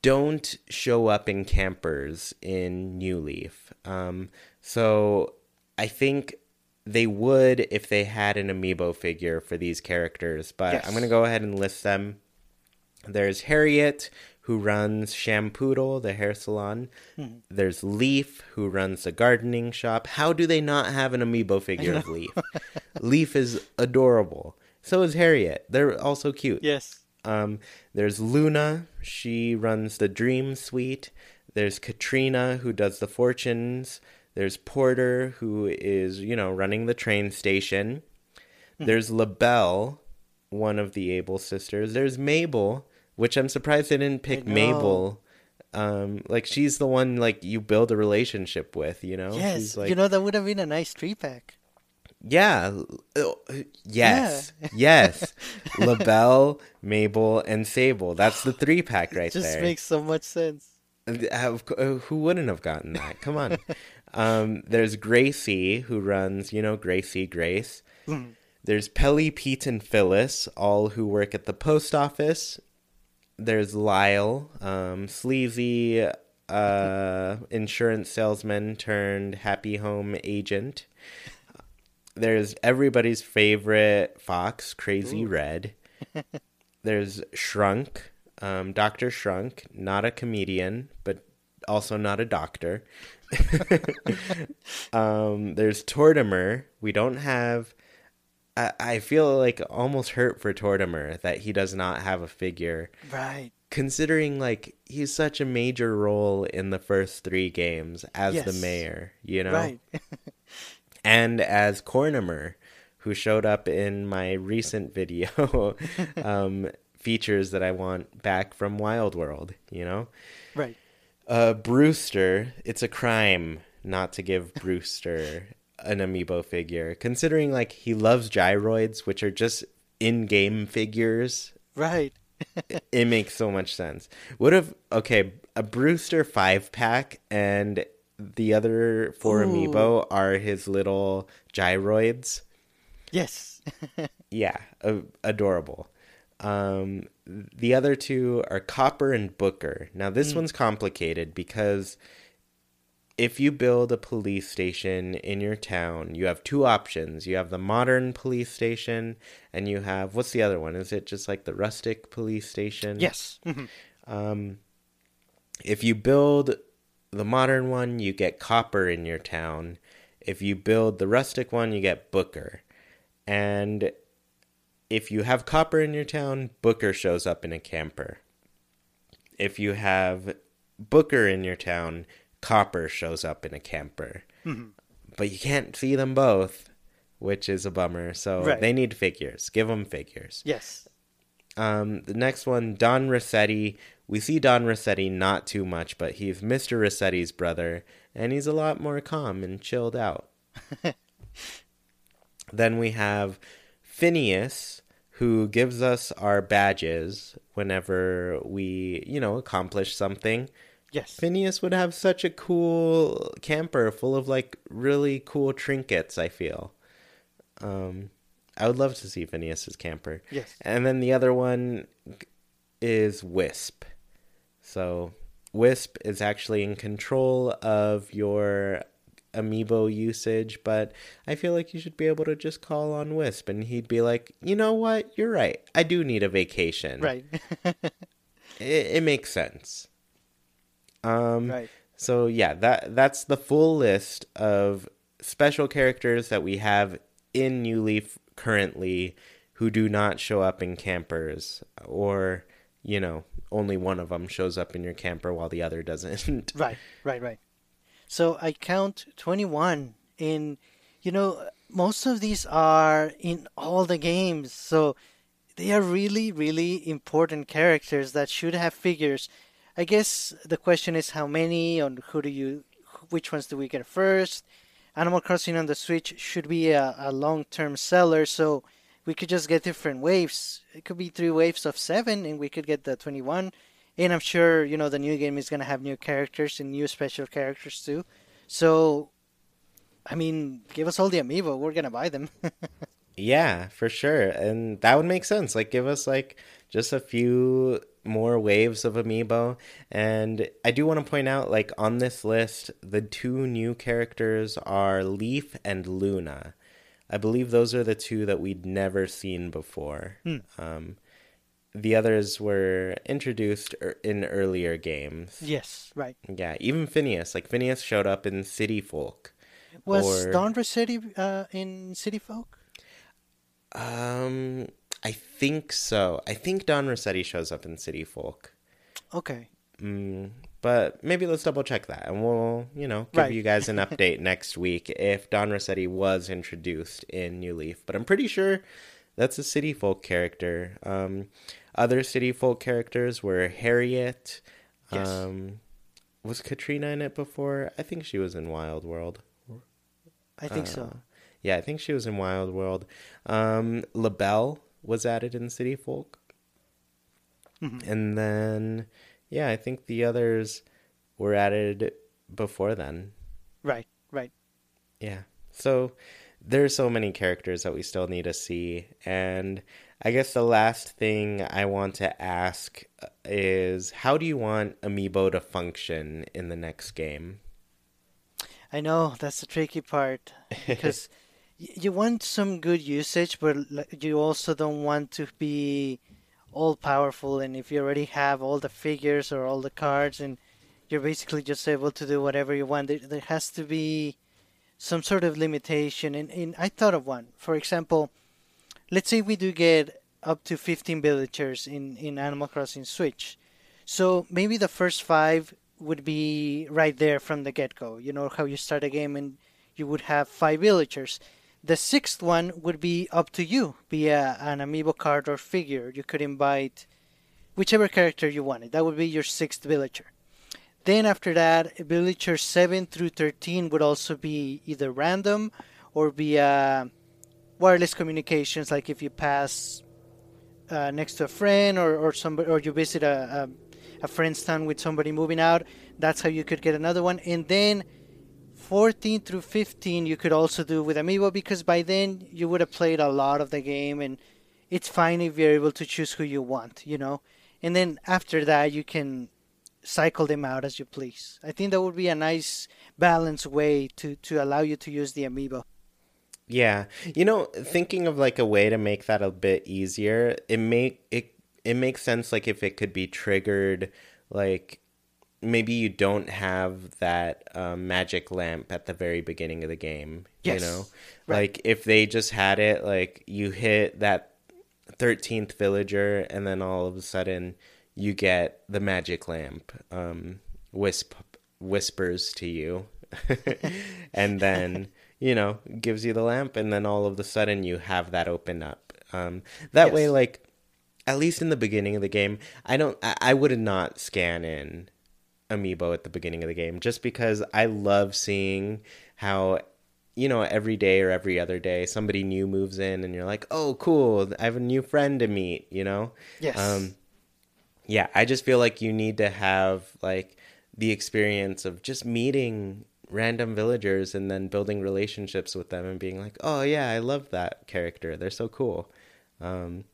[0.00, 3.72] don't show up in campers in New Leaf.
[3.84, 4.30] Um,
[4.60, 5.34] so
[5.76, 6.36] I think
[6.86, 10.86] they would if they had an amiibo figure for these characters, but Yes.
[10.86, 12.16] I'm going to go ahead and list them.
[13.06, 14.08] There's Harriet,
[14.46, 16.88] who runs Shampoodle, the hair salon.
[17.50, 20.06] There's Leaf, who runs the gardening shop.
[20.06, 22.30] How do they not have an amiibo figure of Leaf?
[23.00, 24.56] Leaf is adorable.
[24.82, 25.66] So is Harriet.
[25.68, 26.62] They're also cute.
[26.62, 27.00] yes.
[27.24, 27.58] Um,
[27.92, 28.86] there's Luna.
[29.02, 31.10] She runs the Dream Suite.
[31.54, 34.00] There's Katrina, who does the fortunes.
[34.36, 38.02] There's Porter, who is, you know, running the train station.
[38.78, 40.00] There's LaBelle,
[40.50, 41.94] one of the Able sisters.
[41.94, 42.86] There's Mabel,
[43.16, 44.46] which I'm surprised they didn't pick.
[44.46, 45.20] Mabel.
[45.74, 49.34] Um, like she's the one like you build a relationship with, you know?
[49.34, 49.58] Yes.
[49.58, 51.58] She's like, you know that would have been a nice three pack.
[52.22, 52.72] yeah.
[53.14, 53.32] uh,
[53.84, 54.52] Yes.
[54.74, 55.34] Yes.
[55.78, 58.14] LaBelle, Mabel, and Sable.
[58.14, 59.54] That's the three pack right Just there.
[59.56, 60.68] Just makes so much sense.
[61.06, 63.20] Uh, uh, Who wouldn't have gotten that?
[63.20, 63.58] Come on.
[64.14, 67.82] um, there's Gracie, who runs, you know, Gracie Grace.
[68.64, 72.58] There's Pelly, Pete, and Phyllis, all who work at the post office.
[73.38, 76.06] There's Lyle, um, sleazy
[76.48, 80.86] uh, insurance salesman turned happy home agent.
[82.14, 85.74] There's everybody's favorite fox, Crazy Red.
[86.82, 88.10] There's Shrunk,
[88.40, 89.10] um, Dr.
[89.10, 91.26] Shrunk, not a comedian, but
[91.68, 92.84] also not a doctor.
[94.92, 96.64] um, there's Tortimer.
[96.80, 97.74] We don't have.
[98.56, 102.90] I, I feel like almost hurt for Tortimer that he does not have a figure,
[103.12, 103.50] Right.
[103.70, 109.12] considering like he's such a major role in the first three games as the mayor,
[109.24, 109.80] you know, Right.
[111.04, 112.54] and as Cornimer,
[112.98, 115.76] who showed up in my recent video,
[116.22, 120.08] um, features that I want back from Wild World, you know.
[120.54, 120.76] right.
[121.28, 125.48] Uh, Brewster, it's a crime not to give Brewster
[125.80, 129.64] an amiibo figure, considering like he loves gyroids, which are just
[130.00, 131.52] in-game figures.
[131.74, 132.12] Right.
[132.92, 134.08] It makes so much sense.
[134.38, 137.84] Would have okay a Brewster five pack and
[138.18, 139.46] the other four Ooh.
[139.46, 142.42] amiibo are his little gyroids.
[143.10, 143.60] Yes.
[144.30, 145.88] Yeah, a- adorable.
[146.40, 149.88] Um, the other two are Copper and Booker.
[149.94, 151.96] Now, this one's complicated because
[153.18, 157.26] if you build a police station in your town, you have two options.
[157.26, 159.16] You have the modern police station,
[159.52, 160.76] and you have what's the other one?
[160.76, 163.00] Is it just like the rustic police station?
[163.00, 163.38] Yes.
[163.46, 163.68] Mhm.
[164.06, 164.58] Um,
[165.64, 166.56] if you build
[167.10, 169.78] the modern one, you get copper in your town.
[170.20, 172.62] If you build the rustic one, you get Booker.
[173.26, 173.92] And
[174.90, 178.18] if you have copper in your town, Booker shows up in a camper.
[179.38, 180.36] If you have
[180.78, 182.06] Booker in your town,
[182.40, 184.22] Copper shows up in a camper.
[185.16, 186.68] But you can't see them both,
[187.18, 188.14] which is a bummer.
[188.14, 188.60] So Right.
[188.60, 189.48] they need figures.
[189.48, 190.42] Give them figures.
[190.44, 190.88] Yes.
[191.56, 193.76] Um, the next one, Don Resetti.
[194.06, 196.78] We see Don Resetti not too much, but he's Mr.
[196.78, 197.84] Resetti's brother,
[198.14, 200.28] and he's a lot more calm and chilled out.
[202.52, 203.38] then we have
[203.82, 204.82] Phineas,
[205.12, 210.48] who gives us our badges whenever we, you know, accomplish something.
[210.96, 211.14] Yes.
[211.14, 216.72] Phineas would have such a cool camper full of like really cool trinkets, I feel.
[217.60, 218.08] Um
[218.56, 220.22] I would love to see Phineas's camper.
[220.30, 220.56] Yes.
[220.62, 221.86] And then the other one
[222.80, 223.84] is Wisp.
[224.62, 225.12] So
[225.52, 228.82] Wisp is actually in control of your
[229.34, 230.92] amiibo usage, but
[231.26, 234.00] I feel like you should be able to just call on Wisp and he'd be
[234.00, 235.12] like, "You know what?
[235.18, 235.60] You're right.
[235.74, 237.26] I do need a vacation." Right.
[238.58, 239.88] It, it makes sense.
[241.06, 241.70] Um right.
[241.96, 244.88] so yeah, that that's the full list of
[245.20, 246.98] special characters that we have
[247.32, 249.16] in New Leaf currently
[249.54, 252.44] who do not show up in campers or,
[252.82, 256.52] you know, only one of them shows up in your camper while the other doesn't.
[256.54, 257.38] Right, right, right.
[258.06, 260.58] So I count 21 in,
[261.02, 264.52] you know, most of these are in all the games.
[264.52, 264.94] So
[265.56, 269.28] they are really, really important characters that should have figures.
[269.76, 272.64] I guess the question is how many and who do you,
[273.10, 274.44] which ones do we get first?
[274.94, 278.62] Animal Crossing on the Switch should be a, a long-term seller, so
[279.04, 280.62] we could just get different waves.
[280.72, 283.52] It could be three waves of seven, and we could get the 21.
[283.98, 286.70] And I'm sure, you know, the new game is going to have new characters and
[286.70, 288.04] new special characters too.
[288.46, 289.10] So,
[290.06, 291.58] I mean, give us all the amiibo.
[291.58, 292.30] We're going to buy them.
[293.16, 294.28] Yeah, for sure.
[294.28, 295.54] And that would make sense.
[295.54, 296.36] Like give us like
[296.68, 299.56] just a few more waves of amiibo.
[299.90, 304.56] And I do want to point out like on this list, the two new characters
[304.58, 306.54] are Leaf and Luna.
[307.08, 310.16] I believe those are the two that we'd never seen before.
[310.58, 310.96] Um,
[311.72, 315.38] the others were introduced er- in earlier games.
[315.40, 316.16] yes, right.
[316.28, 317.34] Yeah, even Phineas.
[317.34, 319.34] Like Phineas showed up in City Folk.
[319.84, 322.58] Was Or- Don Resetti uh, in City Folk?
[323.72, 324.66] Um,
[325.02, 326.20] I think so.
[326.26, 328.54] I think Don Resetti shows up in City Folk.
[329.14, 329.48] Okay.
[329.80, 330.30] Mm,
[330.62, 333.32] but maybe let's double check that, and we'll, you know, give Right.
[333.32, 337.84] you guys an update next week if Don Resetti was introduced in New Leaf.
[337.84, 338.62] But I'm pretty sure
[339.16, 340.78] that's a City Folk character.
[340.82, 341.26] Um,
[341.74, 344.40] other City Folk characters were Harriet.
[344.90, 345.08] Yes.
[345.08, 345.60] Um,
[346.24, 347.70] was Katrina in it before?
[347.78, 349.20] I think she was in Wild World.
[350.38, 350.82] I think so.
[350.82, 350.96] Uh,
[351.42, 352.84] Yeah, I think she was in Wild World.
[353.26, 356.18] Um, LaBelle was added in City Folk.
[357.62, 357.90] Mm-hmm.
[357.90, 358.86] And then,
[359.30, 360.62] yeah, I think the others
[361.18, 361.92] were added
[362.34, 363.12] before then.
[363.62, 364.32] Right, right.
[365.00, 365.20] Yeah.
[365.52, 365.92] So
[366.46, 368.88] there's so many characters that we still need to see.
[369.04, 369.62] And
[370.02, 372.84] I guess the last thing I want to ask
[373.24, 377.40] is how do you want Amiibo to function in the next game?
[378.72, 380.32] I know that's the tricky part
[380.66, 381.08] because
[381.58, 383.56] you want some good usage, but
[384.02, 386.00] you also don't want to be
[386.52, 387.40] all powerful.
[387.40, 390.38] And if you already have all the figures or all the cards, and
[390.88, 394.16] you're basically just able to do whatever you want, there, there has to be
[394.78, 396.14] some sort of limitation.
[396.14, 397.28] And, and I thought of one.
[397.36, 398.10] For example,
[398.90, 403.38] let's say we do get up to 15 villagers in, in Animal Crossing Switch.
[403.84, 407.98] So maybe the first five would be right there from the get go.
[407.98, 409.36] You know how you start a game and
[409.76, 411.20] you would have five villagers.
[411.66, 415.92] The sixth one would be up to you, be a, an amiibo card or figure.
[415.92, 416.86] You could invite
[417.56, 418.70] whichever character you wanted.
[418.70, 420.06] That would be your sixth villager.
[420.84, 425.50] Then after that, villager 7 through 13 would also be either random
[425.92, 426.86] or be uh,
[427.58, 429.82] wireless communications, like if you pass
[430.70, 433.48] uh, next to a friend or, or somebody or you visit a,
[434.00, 435.62] a, a friend's town with somebody moving out
[435.98, 437.84] that's how you could get another one and then
[438.66, 442.72] 14 through 15 you could also do with amiibo because by then you would have
[442.72, 444.18] played a lot of the game and
[444.70, 447.20] it's fine if you're able to choose who you want you know
[447.62, 449.28] and then after that you can
[449.86, 451.38] cycle them out as you please.
[451.42, 455.12] I think that would be a nice balanced way to to allow you to use
[455.12, 455.62] the amiibo.
[456.48, 456.84] Yeah.
[457.14, 461.06] You know, thinking of like a way to make that a bit easier, it make
[461.10, 463.90] it it makes sense like if it could be triggered
[464.30, 464.80] like
[465.46, 470.26] maybe you don't have that um, magic lamp at the very beginning of the game,
[470.42, 470.60] Yes.
[470.60, 470.86] you know?
[471.26, 471.36] Right.
[471.36, 474.32] Like if they just had it like you hit that
[474.98, 477.54] 13th villager and then all of a sudden
[477.94, 480.38] you get the magic lamp um
[480.72, 481.12] wisp
[481.58, 482.86] whispers to you
[484.14, 484.88] and then
[485.18, 488.28] you know gives you the lamp and then all of a sudden you have that
[488.28, 489.42] open up um
[489.72, 490.40] that way like
[491.06, 494.44] at least in the beginning of the game i don't i, I would not scan
[494.44, 494.88] in
[495.50, 498.80] amiibo at the beginning of the game just because i love seeing
[499.16, 499.58] how
[500.16, 503.46] you know every day or every other day somebody new moves in and you're like
[503.50, 506.58] oh cool i have a new friend to meet you know Yes.
[506.58, 506.94] um
[507.86, 510.36] yeah i just feel like you need to have like
[510.76, 516.18] the experience of just meeting random villagers and then building relationships with them and being
[516.18, 518.90] like oh yeah i love that character they're so cool
[519.40, 519.84] um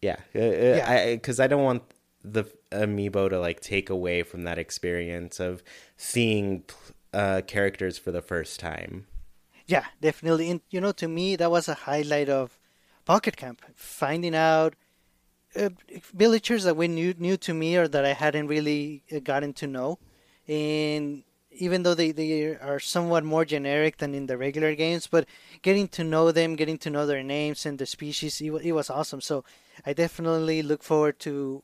[0.00, 0.84] yeah Yeah.
[0.88, 1.82] i because I, don't want
[2.22, 2.44] the
[2.74, 5.62] amiibo to like take away from that experience of
[5.96, 6.64] seeing
[7.12, 9.06] uh characters for the first time
[9.66, 10.50] Yeah, definitely.
[10.50, 12.58] And you know, to me, that was a highlight of
[13.04, 13.62] Pocket Camp.
[13.74, 14.74] Finding out
[15.56, 15.70] uh,
[16.14, 19.66] villagers that were new new to me or that I hadn't really uh, gotten to
[19.66, 19.98] know,
[20.48, 21.24] and
[21.56, 25.26] even though they, they are somewhat more generic than in the regular games, but
[25.62, 28.90] getting to know them, getting to know their names and the species, it, it was
[28.90, 29.20] awesome.
[29.20, 29.44] So
[29.86, 31.62] I definitely look forward to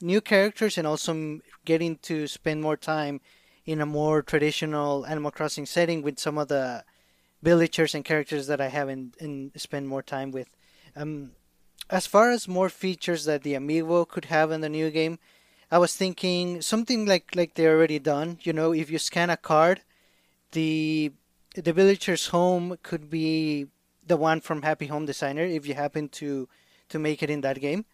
[0.00, 3.20] new characters and also getting to spend more time
[3.64, 6.84] in a more traditional Animal Crossing setting with some of the
[7.42, 10.48] villagers and characters that I haven't and spend more time with.
[10.94, 11.32] Um,
[11.90, 15.18] as far as more features that the Amiibo could have in the new game,
[15.70, 18.38] I was thinking something like like they already done.
[18.42, 19.80] You know, if you scan a card,
[20.52, 21.12] the
[21.54, 23.66] the villager's home could be
[24.06, 26.48] the one from Happy Home Designer if you happen to
[26.88, 27.84] to make it in that game.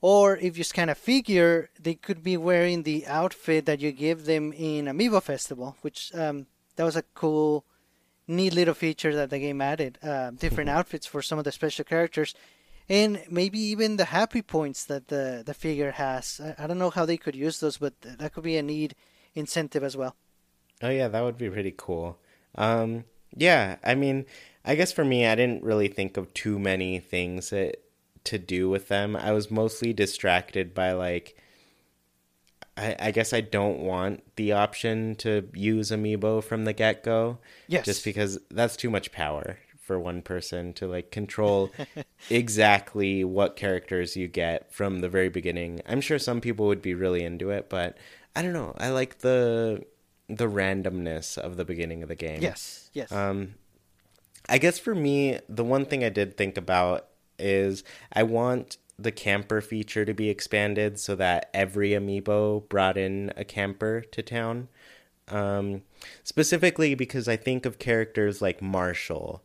[0.00, 4.26] Or if you scan a figure, they could be wearing the outfit that you give
[4.26, 7.64] them in Amiibo Festival, which um, that was a cool,
[8.28, 9.98] neat little feature that the game added.
[10.02, 12.34] Uh, different outfits for some of the special characters,
[12.88, 16.40] and maybe even the happy points that the the figure has.
[16.42, 18.94] I, I don't know how they could use those, but that could be a neat
[19.34, 20.14] incentive as well.
[20.82, 22.18] Oh yeah, that would be pretty cool.
[22.54, 24.26] Um, yeah, I mean,
[24.64, 27.76] I guess for me, I didn't really think of too many things that
[28.26, 29.16] to do with them.
[29.16, 31.36] I was mostly distracted by like,
[32.76, 37.38] I, I guess I don't want the option to use Amiibo from the get go.
[37.68, 37.84] Yes.
[37.84, 41.70] just because that's too much power for one person to like control
[42.30, 45.80] exactly what characters you get from the very beginning.
[45.86, 47.96] I'm sure some people would be really into it, but
[48.34, 48.74] I don't know.
[48.78, 49.84] I like the
[50.28, 52.42] the randomness of the beginning of the game.
[52.42, 53.54] Yes, yes, Um,
[54.48, 57.06] I guess for me, the one thing I did think about
[57.38, 63.32] is I want the camper feature to be expanded so that every amiibo brought in
[63.36, 64.68] a camper to town.
[65.28, 65.82] Um,
[66.22, 69.42] specifically because I think of characters like Marshall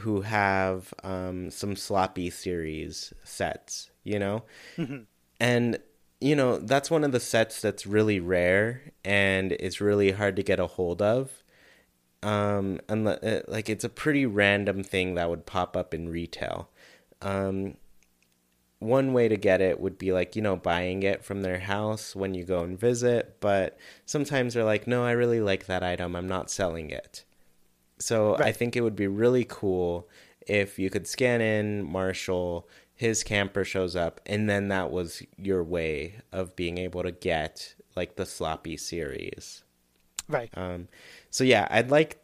[0.00, 4.44] who have um, some sloppy series sets, you know?
[5.40, 5.78] And
[6.20, 10.42] you know, that's one of the sets that's really rare and it's really hard to
[10.42, 11.42] get a hold of
[12.22, 16.70] um and uh, like it's a pretty random thing that would pop up in retail
[17.22, 17.76] um
[18.78, 22.14] one way to get it would be like you know buying it from their house
[22.14, 26.14] when you go and visit but sometimes they're like no i really like that item.
[26.14, 27.24] I'm not selling it.
[27.98, 30.08] So i think it would be really cool
[30.46, 35.64] if you could scan in marshall his camper shows up and then that was your
[35.64, 39.62] way of being able to get like the sloppy series.
[40.28, 40.50] Right.
[40.56, 40.88] um,
[41.30, 42.18] so yeah, I'd like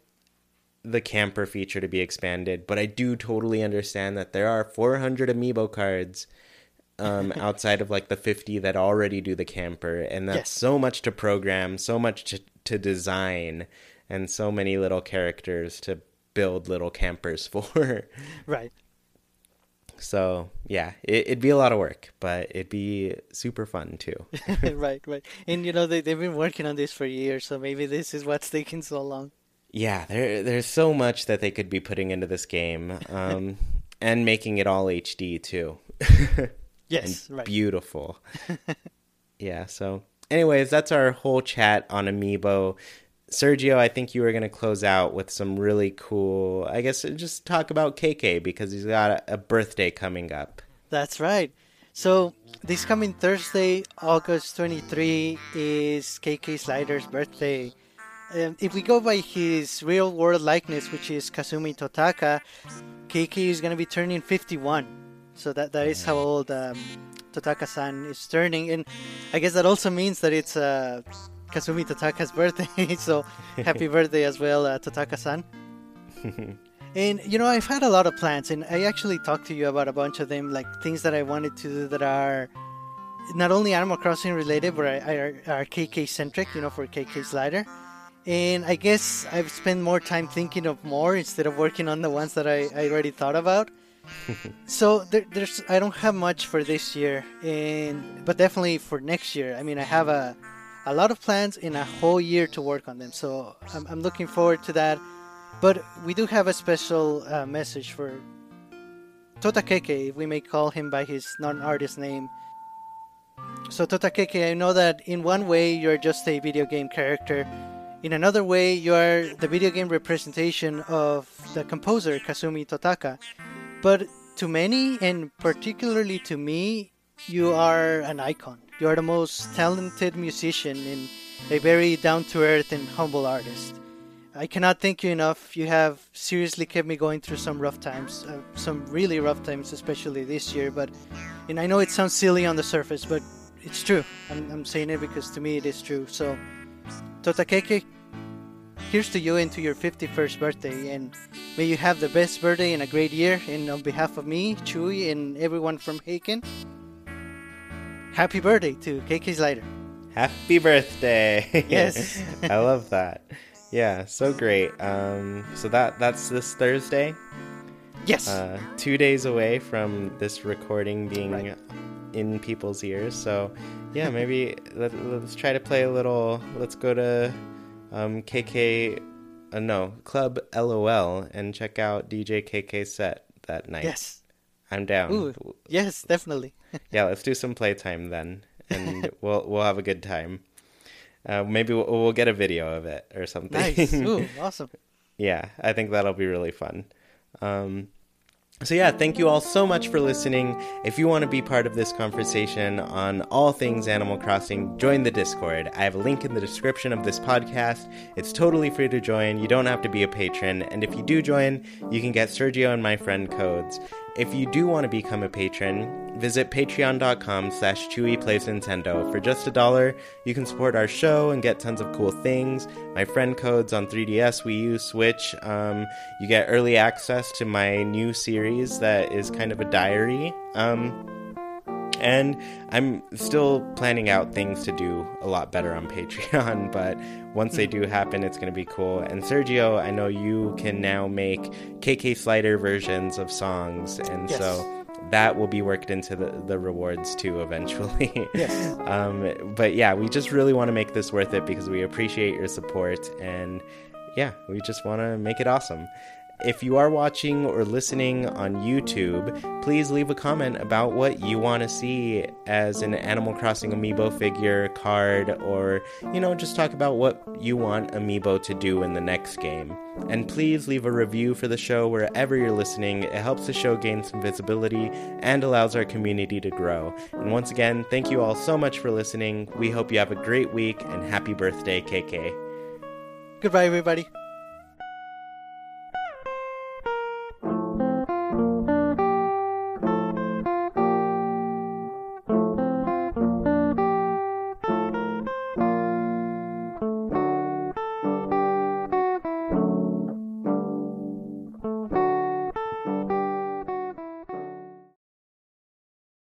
[0.83, 5.28] the camper feature to be expanded, but I do totally understand that there are 400
[5.28, 6.26] amiibo cards
[6.99, 10.51] um, outside of like the 50 that already do the camper, and that's Yes.
[10.51, 13.66] so much to program, so much to, to design,
[14.09, 16.01] and so many little characters to
[16.35, 18.05] build little campers for.
[18.47, 18.72] right.
[19.99, 24.26] so yeah, it, it'd be a lot of work, but it'd be super fun too.
[24.72, 25.24] right, right.
[25.47, 28.24] And you know they they've been working on this for years, so maybe this is
[28.24, 29.33] what's taking so long.
[29.73, 33.57] Yeah, there there's so much that they could be putting into this game, um,
[34.01, 35.79] and making it all HD too.
[36.91, 37.47] Yes, right.
[37.47, 38.18] beautiful.
[39.39, 39.66] yeah.
[39.66, 42.77] So, anyways, that's our whole chat on Amiibo.
[43.31, 46.64] Sergio, I think you were going to close out with some really cool.
[46.68, 50.62] I guess just talk about KK because he's got a, a birthday coming up.
[50.91, 51.53] That's right.
[51.93, 57.73] So this coming Thursday, August 23, is KK Slider's birthday.
[58.33, 62.41] Um, if we go by his real world likeness, which is Kazumi Totaka,
[63.09, 64.87] KK is going to be turning 51.
[65.35, 66.78] So that, that is how old um,
[67.33, 68.87] Totaka-san is turning, and
[69.33, 71.03] I guess that also means that it's uh,
[71.51, 72.95] Kazumi Totaka's birthday.
[72.99, 73.24] so
[73.57, 75.43] happy birthday as well, uh, Totaka-san.
[76.95, 79.68] and you know, I've had a lot of plans, and I actually talked to you
[79.68, 82.49] about a bunch of them, like things that I wanted to do that are
[83.35, 86.55] not only Animal Crossing related, but are, are KK centric.
[86.55, 87.66] You know, for KK Slider.
[88.27, 92.11] And I guess I've spent more time thinking of more instead of working on the
[92.11, 93.71] ones that I, I already thought about.
[94.66, 99.37] so there, there's I don't have much for this year, and but definitely for next
[99.37, 99.57] year.
[99.57, 100.37] I mean, I have a
[100.87, 103.12] a lot of plans in a whole year to work on them.
[103.12, 104.99] So I'm, I'm looking forward to that.
[105.61, 108.18] But we do have a special uh, message for
[109.41, 112.31] Totakeke, if we may call him by his non-artist name.
[113.68, 117.47] So Totakeke, I know that in one way you're just a video game character.
[118.03, 123.19] In another way, you are the video game representation of the composer Kazumi Totaka.
[123.83, 126.93] But to many, and particularly to me,
[127.27, 128.59] you are an icon.
[128.79, 131.11] You are the most talented musician and
[131.51, 133.79] a very down to earth and humble artist.
[134.35, 135.55] I cannot thank you enough.
[135.55, 139.75] You have seriously kept me going through some rough times, uh, some really rough times,
[139.75, 140.71] especially this year.
[140.71, 140.89] But,
[141.51, 143.21] and I know it sounds silly on the surface, but
[143.61, 144.05] it's true.
[144.31, 146.07] I'm, I'm saying it because to me it is true.
[146.09, 146.35] So,
[147.22, 147.84] Totakeke,
[148.91, 150.95] here's to you and to your 51st birthday.
[150.95, 151.14] And
[151.57, 153.41] may you have the best birthday and a great year.
[153.49, 156.45] And on behalf of me, Chewy, and everyone from Haken,
[158.14, 159.62] happy birthday to KK Slider.
[160.14, 161.64] Happy birthday!
[161.68, 162.22] Yes.
[162.43, 163.30] I love that.
[163.70, 164.72] Yeah, so great.
[164.80, 167.14] Um, so that that's this Thursday.
[168.07, 168.28] Yes.
[168.28, 171.57] Uh, two days away from this recording being right.
[172.12, 173.14] in people's ears.
[173.14, 173.53] So,
[173.93, 176.41] yeah, maybe let, us try to play a little.
[176.57, 177.32] Let's go to
[177.93, 179.01] um, KK,
[179.53, 183.84] uh, no, Club LOL and check out DJ KK's set that night.
[183.84, 184.22] Yes.
[184.70, 185.12] I'm down.
[185.12, 185.34] Ooh,
[185.68, 186.55] yes, definitely.
[186.93, 190.41] yeah, let's do some playtime then, and we'll we'll have a good time.
[191.26, 193.61] Uh, maybe we'll, we'll, get a video of it or something.
[193.61, 193.93] Nice.
[193.93, 194.70] Ooh, awesome.
[195.18, 196.84] yeah, I think that'll be really fun.
[197.43, 197.88] Um,
[198.63, 200.55] so, yeah, thank you all so much for listening.
[200.85, 205.03] If you want to be part of this conversation on all things Animal Crossing, join
[205.03, 205.71] the Discord.
[205.75, 207.91] I have a link in the description of this podcast.
[208.17, 209.39] It's totally free to join.
[209.39, 210.61] You don't have to be a patron.
[210.65, 213.81] And if you do join, you can get Sergio and my friend codes.
[214.17, 219.11] If you do want to become a patron, visit patreon.com slash chewyplaysnintendo.
[219.11, 219.95] For just a dollar,
[220.25, 222.67] you can support our show and get tons of cool things.
[222.95, 225.35] My friend codes on 3DS, Wii U, Switch.
[225.43, 225.87] Um,
[226.21, 230.35] you get early access to my new series that is kind of a diary.
[230.55, 231.07] Um,
[232.01, 232.37] and
[232.71, 236.99] I'm still planning out things to do a lot better on Patreon, but
[237.35, 239.01] once they do happen, it's going to be cool.
[239.01, 241.43] And Sergio, I know you can now make
[241.81, 244.39] KK Slider versions of songs, and yes.
[244.39, 244.81] so
[245.11, 248.29] that will be worked into the, the rewards too eventually.
[248.35, 248.77] yes.
[248.91, 252.35] Um, but yeah, we just really want to make this worth it because we appreciate
[252.35, 253.63] your support and
[254.17, 255.89] yeah, we just want to make it awesome.
[256.43, 261.38] If you are watching or listening on YouTube, please leave a comment about what you
[261.38, 265.82] want to see as an Animal Crossing amiibo figure, card, or,
[266.14, 269.76] you know, just talk about what you want amiibo to do in the next game.
[270.09, 273.03] And please leave a review for the show wherever you're listening.
[273.03, 274.88] It helps the show gain some visibility
[275.20, 276.95] and allows our community to grow.
[277.12, 279.49] And once again, thank you all so much for listening.
[279.59, 282.32] We hope you have a great week and happy birthday, KK.
[283.43, 284.09] Goodbye, everybody.